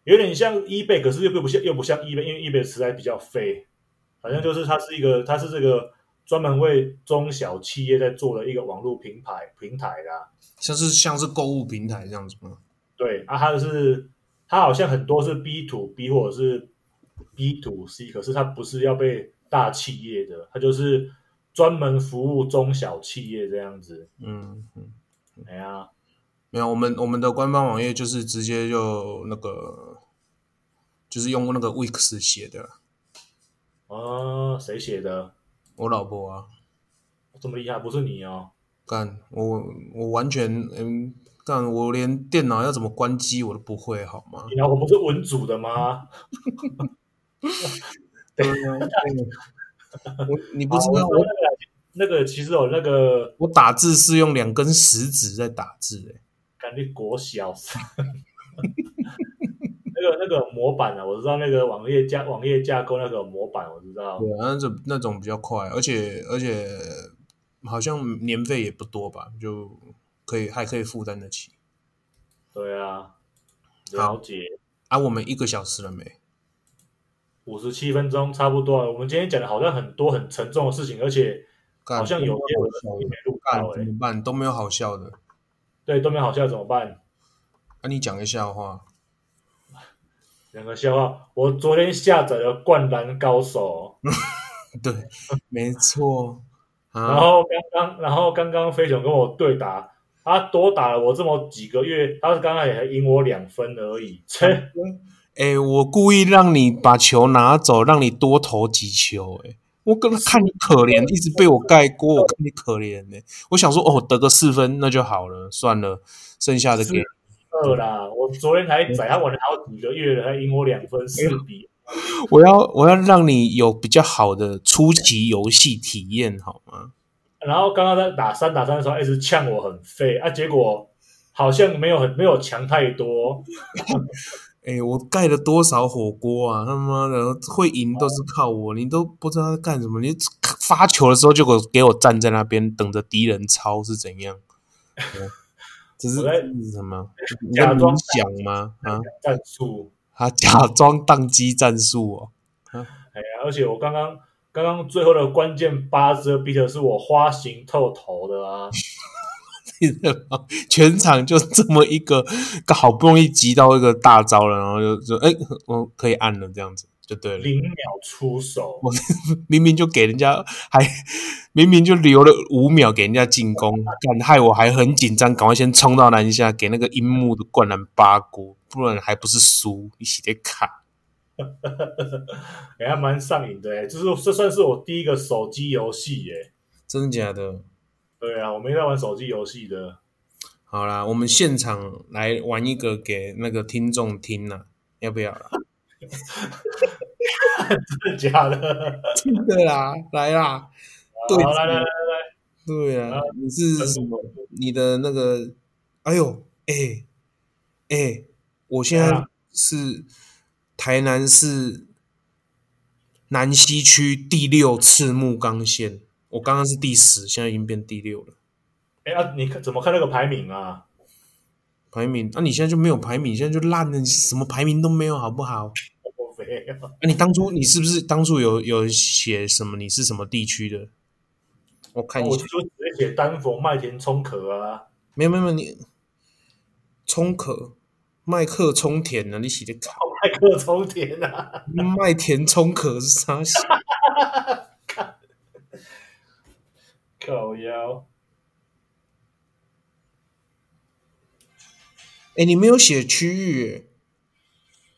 [0.04, 3.66] 有点像 eBay，可是又不像又不像 eBay，因为 eBay 实在比较废，
[4.22, 5.92] 反正就是它是一个它是这个
[6.24, 12.58] 专门为中小企业在做的一个网络平台平台啦，像是像是购物平台这样子吗？
[12.96, 14.08] 对啊，它是
[14.46, 16.68] 它好像很多是 B to B 或者是。
[17.34, 21.10] B to C，可是它不是要被大企业的，它就是
[21.52, 24.08] 专门服务中小企业这样子。
[24.18, 24.92] 嗯嗯，
[25.34, 25.88] 没啊，
[26.50, 29.98] 没有，我们我们的官方网页就是直接就那个，
[31.08, 32.68] 就是用那个 Wix 写的。
[33.86, 35.32] 啊，谁写的？
[35.76, 36.46] 我老婆啊。
[37.40, 38.50] 这么厉害，不是你哦？
[38.84, 39.64] 干，我
[39.94, 41.14] 我完全嗯，
[41.44, 44.44] 干，我连电脑要怎么关机我都不会，好吗？
[44.50, 46.08] 你老婆不是文组的吗？
[48.36, 48.78] 对 啊，
[50.28, 51.24] 我你不知道我
[51.94, 56.20] 那个其实有那个我打字是用两根食指在打字诶，
[56.58, 57.52] 感觉国小
[60.00, 66.68] 那个那个模板啊，我知道那个网页架网页架构那个模板我知道，对啊，那种那种比较快，而且而且
[67.64, 69.76] 好像年费也不多吧，就
[70.24, 71.52] 可以还可以负担得起。
[72.54, 73.16] 对啊，
[73.92, 74.44] 了解。
[74.88, 76.17] 啊，我们一个小时了没？
[77.48, 78.92] 五十七分钟差不多了。
[78.92, 81.42] 我们今天讲的好像很多很沉重的事情，而且
[81.84, 82.32] 好像有些
[82.84, 84.22] 我没录到，怎么办？
[84.22, 85.10] 都没有好笑的。
[85.86, 87.00] 对，都没有好笑怎么办？
[87.82, 88.82] 那你讲个笑话。
[90.52, 91.28] 讲个笑话。
[91.32, 93.96] 我昨天下载了《灌篮高手》。
[94.82, 94.92] 对，
[95.48, 96.42] 没错。
[96.92, 97.42] 然后
[97.72, 99.90] 刚刚，然后刚刚飞熊跟我对打，
[100.22, 104.22] 他多打了我这么几个月，他是刚刚也还赢我两分而已。
[105.38, 105.44] 切。
[105.44, 109.40] 哎，我故意让你把球拿走，让你多投几球。
[109.44, 113.16] 哎，我刚看你可怜，一直被我盖过，我看你可怜呢。
[113.50, 116.02] 我想说，哦，得个四分那就好了，算了，
[116.40, 117.02] 剩下的给
[117.50, 118.08] 二啦。
[118.08, 121.68] 我昨天才宰他玩了好几个月了，还赢我两分四比。
[122.30, 126.92] 我要我要让你有比较好的初级游戏体验，好吗？
[127.40, 130.90] 然后刚刚在打三打三的时候，一直呛我很废啊，结果
[131.32, 133.42] 好像没有很没有强太多。
[134.68, 136.66] 哎、欸，我盖了多少火锅啊！
[136.66, 139.98] 他妈的，会赢都是靠我，你都不知道在干什么。
[139.98, 140.14] 你
[140.60, 144.36] 发球的时候就给我给我站在那边等着敌人抄是怎样？
[145.96, 146.16] 这是
[146.70, 147.08] 什么？
[147.54, 148.74] 假装想吗？
[148.82, 149.90] 啊，战术？
[150.14, 152.28] 他假装宕机战术哦。
[152.72, 154.18] 哎呀，而且我刚刚
[154.52, 158.68] 刚刚最后的关键八折 beat 是我花型透头的啊。
[160.68, 162.24] 全场就这么一个，
[162.74, 165.34] 好不容易集到一个大招了，然后就就哎，
[165.66, 167.38] 我可以按了，这样子就对了。
[167.38, 167.72] 零秒
[168.02, 168.92] 出手，我
[169.48, 170.86] 明明就给人家，还
[171.52, 180.84] 明明就留了五秒给人家进攻，敢害我还很紧张，赶快先冲到篮下给那个樱木的灌篮八锅，不然还不是输，一起得卡。
[182.80, 186.52] 哎，还蛮上瘾的哎，这是这算是我第一个手机游戏耶，
[186.86, 187.60] 真的假的？
[188.20, 189.98] 对啊，我没在玩手机游戏的。
[190.64, 194.62] 好啦，我们现场来玩一个给那个听众听呐，
[194.98, 195.48] 要不要啦？
[197.68, 199.00] 真的假的？
[199.16, 200.68] 真的啦，来啦，
[201.28, 201.84] 对，来来来来来，
[202.66, 204.22] 对啊，你是什么？
[204.50, 205.54] 你的那个，
[206.02, 207.04] 哎呦，哎
[207.88, 208.24] 哎，
[208.68, 210.04] 我现在是
[210.76, 211.86] 台南市
[213.28, 216.00] 南西区第六次木冈线，
[216.30, 218.34] 我刚刚是第十，现在已经变第六了。
[219.04, 220.84] 哎啊，你看怎么看那个排名啊？
[221.90, 222.28] 排名？
[222.34, 225.72] 那、啊、你现在就没有排名，现在就烂了，你什么排名都没有，好不好？
[226.16, 229.78] 我没有那、啊、你当初你是不是当初有有写什么？
[229.78, 230.88] 你是什么地区的？
[231.94, 232.48] 我看一下，我就直
[232.98, 234.82] 接写丹佛麦田冲壳啊。
[235.14, 235.78] 没有没有，你
[237.06, 237.72] 冲壳
[238.24, 239.38] 麦克冲田啊？
[239.38, 241.64] 你写的靠麦克冲田啊？
[241.98, 243.58] 麦田冲壳是啥写？
[247.28, 248.08] 靠腰。
[252.36, 253.84] 哎，你没有写区域，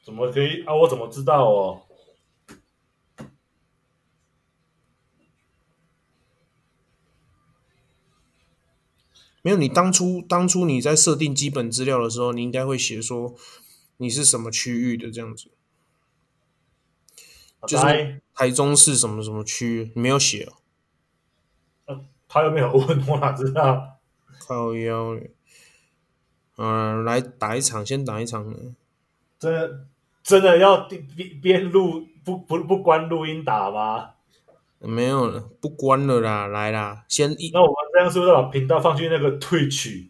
[0.04, 0.76] 怎么可以啊？
[0.76, 1.82] 我怎么知道哦？
[9.42, 13.34] 没有，你当初当初你在设定基本资料的时候，你应该会写说
[13.96, 15.50] 你是什么区域的这样子。
[17.66, 20.59] 就是台中市什么什么区，你没有写哦。
[22.30, 23.98] 啊，他又没有问，我哪知道？
[24.46, 25.32] 靠腰嘞。
[26.56, 28.54] 嗯，来打一场，先打一场。
[29.38, 29.86] 真的
[30.22, 34.10] 真的要边边录不不不关录音打吗？
[34.78, 37.50] 没有了，不关了啦，来啦，先一。
[37.52, 40.08] 那我们这样是不是把频道放去那个 Twitch？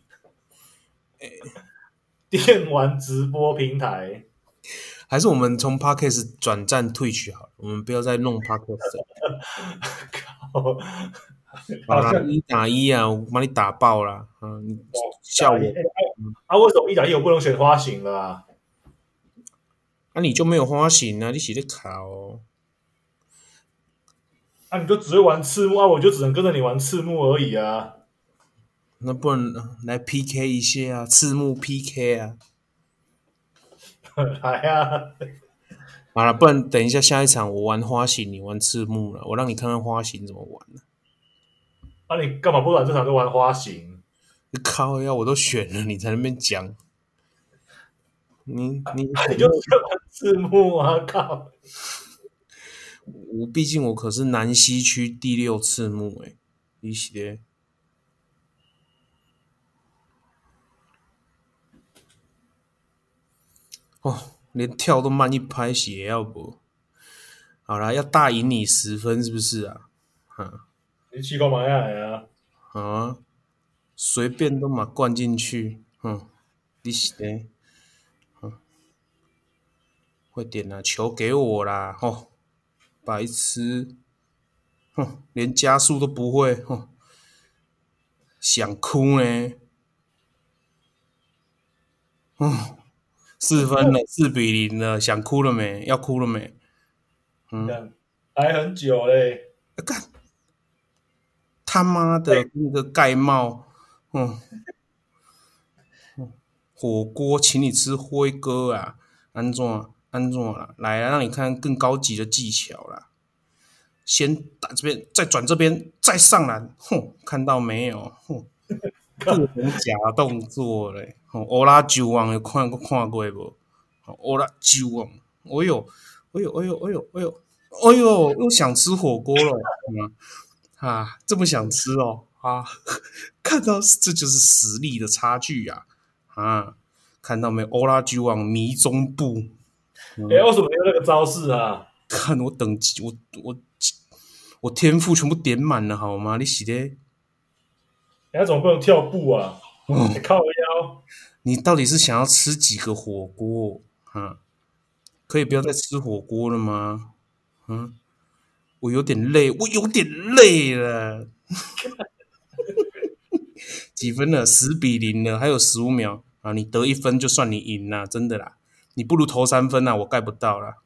[2.28, 4.24] 电玩直播平台？
[5.08, 7.50] 还是我们从 Podcast 转战 Twitch 好了？
[7.56, 9.04] 我们不要再弄 Podcast。
[10.52, 10.78] 靠！
[11.88, 14.28] 好啦，一打一啊，我把你打爆了。
[14.40, 14.78] 嗯，你
[15.22, 15.58] 笑我。
[16.46, 18.44] 啊，为什么一打一我不能选花型了啊？
[20.14, 21.30] 那、啊、你就没有花型啊？
[21.30, 22.40] 你写的卡哦。
[24.68, 25.86] 啊，你就只会玩赤木啊？
[25.86, 27.94] 我就只能跟着你玩赤木而已啊。
[28.98, 31.06] 那不能来 PK 一下啊？
[31.06, 32.36] 赤木 PK 啊？
[34.42, 35.14] 来啊！
[36.12, 40.66] 好了，不然等一下下一场我玩花型，你玩赤木了，我让你看看花型怎么玩。
[40.68, 40.84] 那、啊、
[42.16, 44.02] 你干嘛不玩这场就玩花型？
[44.50, 45.14] 你靠呀！
[45.14, 46.74] 我都选了，你在那边讲。
[48.44, 49.54] 你你、啊、你就玩
[50.10, 50.98] 赤木啊！
[51.06, 51.52] 靠！
[53.04, 56.36] 我毕竟我可是南西区第六次幕哎，
[56.80, 57.40] 你写
[64.00, 64.18] 哦，
[64.50, 66.58] 连跳都慢一拍血，要不？
[67.62, 69.82] 好啦，要大赢你十分是不是啊？
[70.26, 70.66] 哈。
[71.12, 72.26] 你起个嘛呀？
[72.72, 73.18] 啊，
[73.96, 76.28] 随便都嘛灌进去，哼，
[76.82, 77.48] 你是嘞？
[78.34, 78.52] 哼，
[80.30, 81.92] 快点啦，球给我啦！
[81.92, 82.30] 吼，
[83.04, 83.96] 白痴，
[84.92, 86.88] 哼，连加速都不会，哼，
[88.38, 89.52] 想哭呢？
[92.38, 92.76] 嗯，
[93.38, 95.84] 四分了， 四比零了，想哭了没？
[95.86, 96.56] 要哭了没？
[97.50, 97.92] 嗯，
[98.32, 99.54] 还很久嘞，
[99.84, 100.09] 干。
[101.72, 103.64] 他妈的那个盖帽，
[104.12, 104.36] 嗯，
[106.74, 108.96] 火锅请你吃辉哥啊，
[109.30, 109.64] 安怎
[110.10, 110.74] 安怎啦？
[110.76, 113.10] 来啊，让你看更高级的技巧啦！
[114.04, 118.12] 先打这边，再转这边，再上篮，哼，看到没有？
[118.26, 118.44] 哼，
[119.20, 121.14] 各种假动作嘞！
[121.32, 123.56] 欧拉九王有看过看过不？
[124.18, 125.06] 欧拉九王，
[125.44, 125.86] 哎呦，
[126.32, 127.40] 哎呦，哎呦，哎呦，哎呦，
[127.84, 129.52] 哎呦，又想吃火锅了，
[129.92, 130.12] 嗯
[130.80, 132.24] 啊，这么想吃哦！
[132.40, 132.64] 啊，
[133.42, 135.84] 看到这就是实力的差距呀！
[136.28, 136.74] 啊，啊，
[137.20, 137.62] 看到没？
[137.64, 139.44] 欧拉巨王迷踪步，
[140.16, 141.88] 哎、嗯，为什么没有那个招式啊？
[142.08, 143.12] 看我等级，我
[143.42, 143.56] 我
[144.62, 146.38] 我天赋全部点满了，好吗？
[146.38, 146.72] 你洗的？
[146.72, 146.96] 人
[148.32, 149.60] 家怎么不能跳步啊？
[149.88, 151.02] 嗯、靠腰！
[151.42, 153.82] 你到底是想要吃几个火锅？
[154.12, 154.38] 啊，
[155.26, 157.12] 可以不要再吃火锅了吗？
[157.68, 157.94] 嗯。
[158.80, 161.28] 我有点累，我有点累了。
[163.94, 164.46] 几分了？
[164.46, 166.52] 十比零了，还有十五秒啊！
[166.52, 168.56] 你得一分就算你赢了，真的啦！
[168.94, 170.76] 你不如投三分啊，我盖不到啦。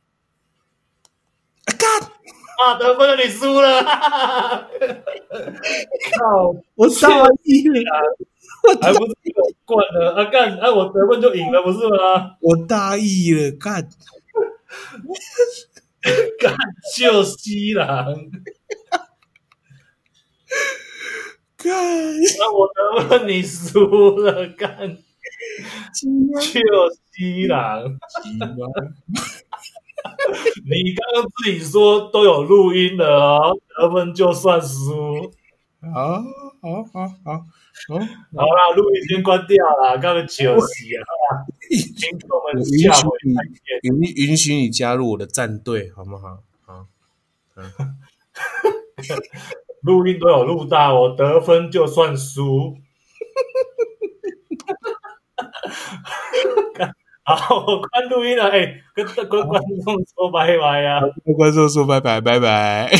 [1.67, 2.01] 啊干！
[2.59, 3.85] 啊得分了，你输了！
[6.19, 6.57] 靠！
[6.75, 8.17] 我大意了，
[8.83, 10.59] 还 不是我灌了啊干！
[10.59, 12.35] 啊我得分就赢了，不是吗？
[12.41, 13.89] 我大意了，干！
[16.39, 16.55] 干
[16.97, 18.15] 就西郎，
[21.57, 21.73] 干！
[22.39, 24.99] 那我得问你输了干？
[25.97, 26.61] 就
[27.13, 27.85] 西郎，
[30.65, 35.33] 你刚刚自己说都有录音的哦，得分就算输。
[35.81, 36.23] 好，
[36.61, 37.47] 好，好，好，
[37.89, 41.03] 好， 好啦，录音先关掉啦，刚刚休息啊，
[41.69, 43.61] 听众们下回再见。
[43.83, 46.39] 允允许你加入我的战队，好不好？
[46.65, 46.87] 好，
[47.57, 47.65] 嗯，
[49.83, 52.77] 录音都有录到，我得分就算输。
[57.25, 62.91] 好，我关录音了，哎、欸，跟跟观众说拜拜呀、啊，跟观众说拜拜，拜拜。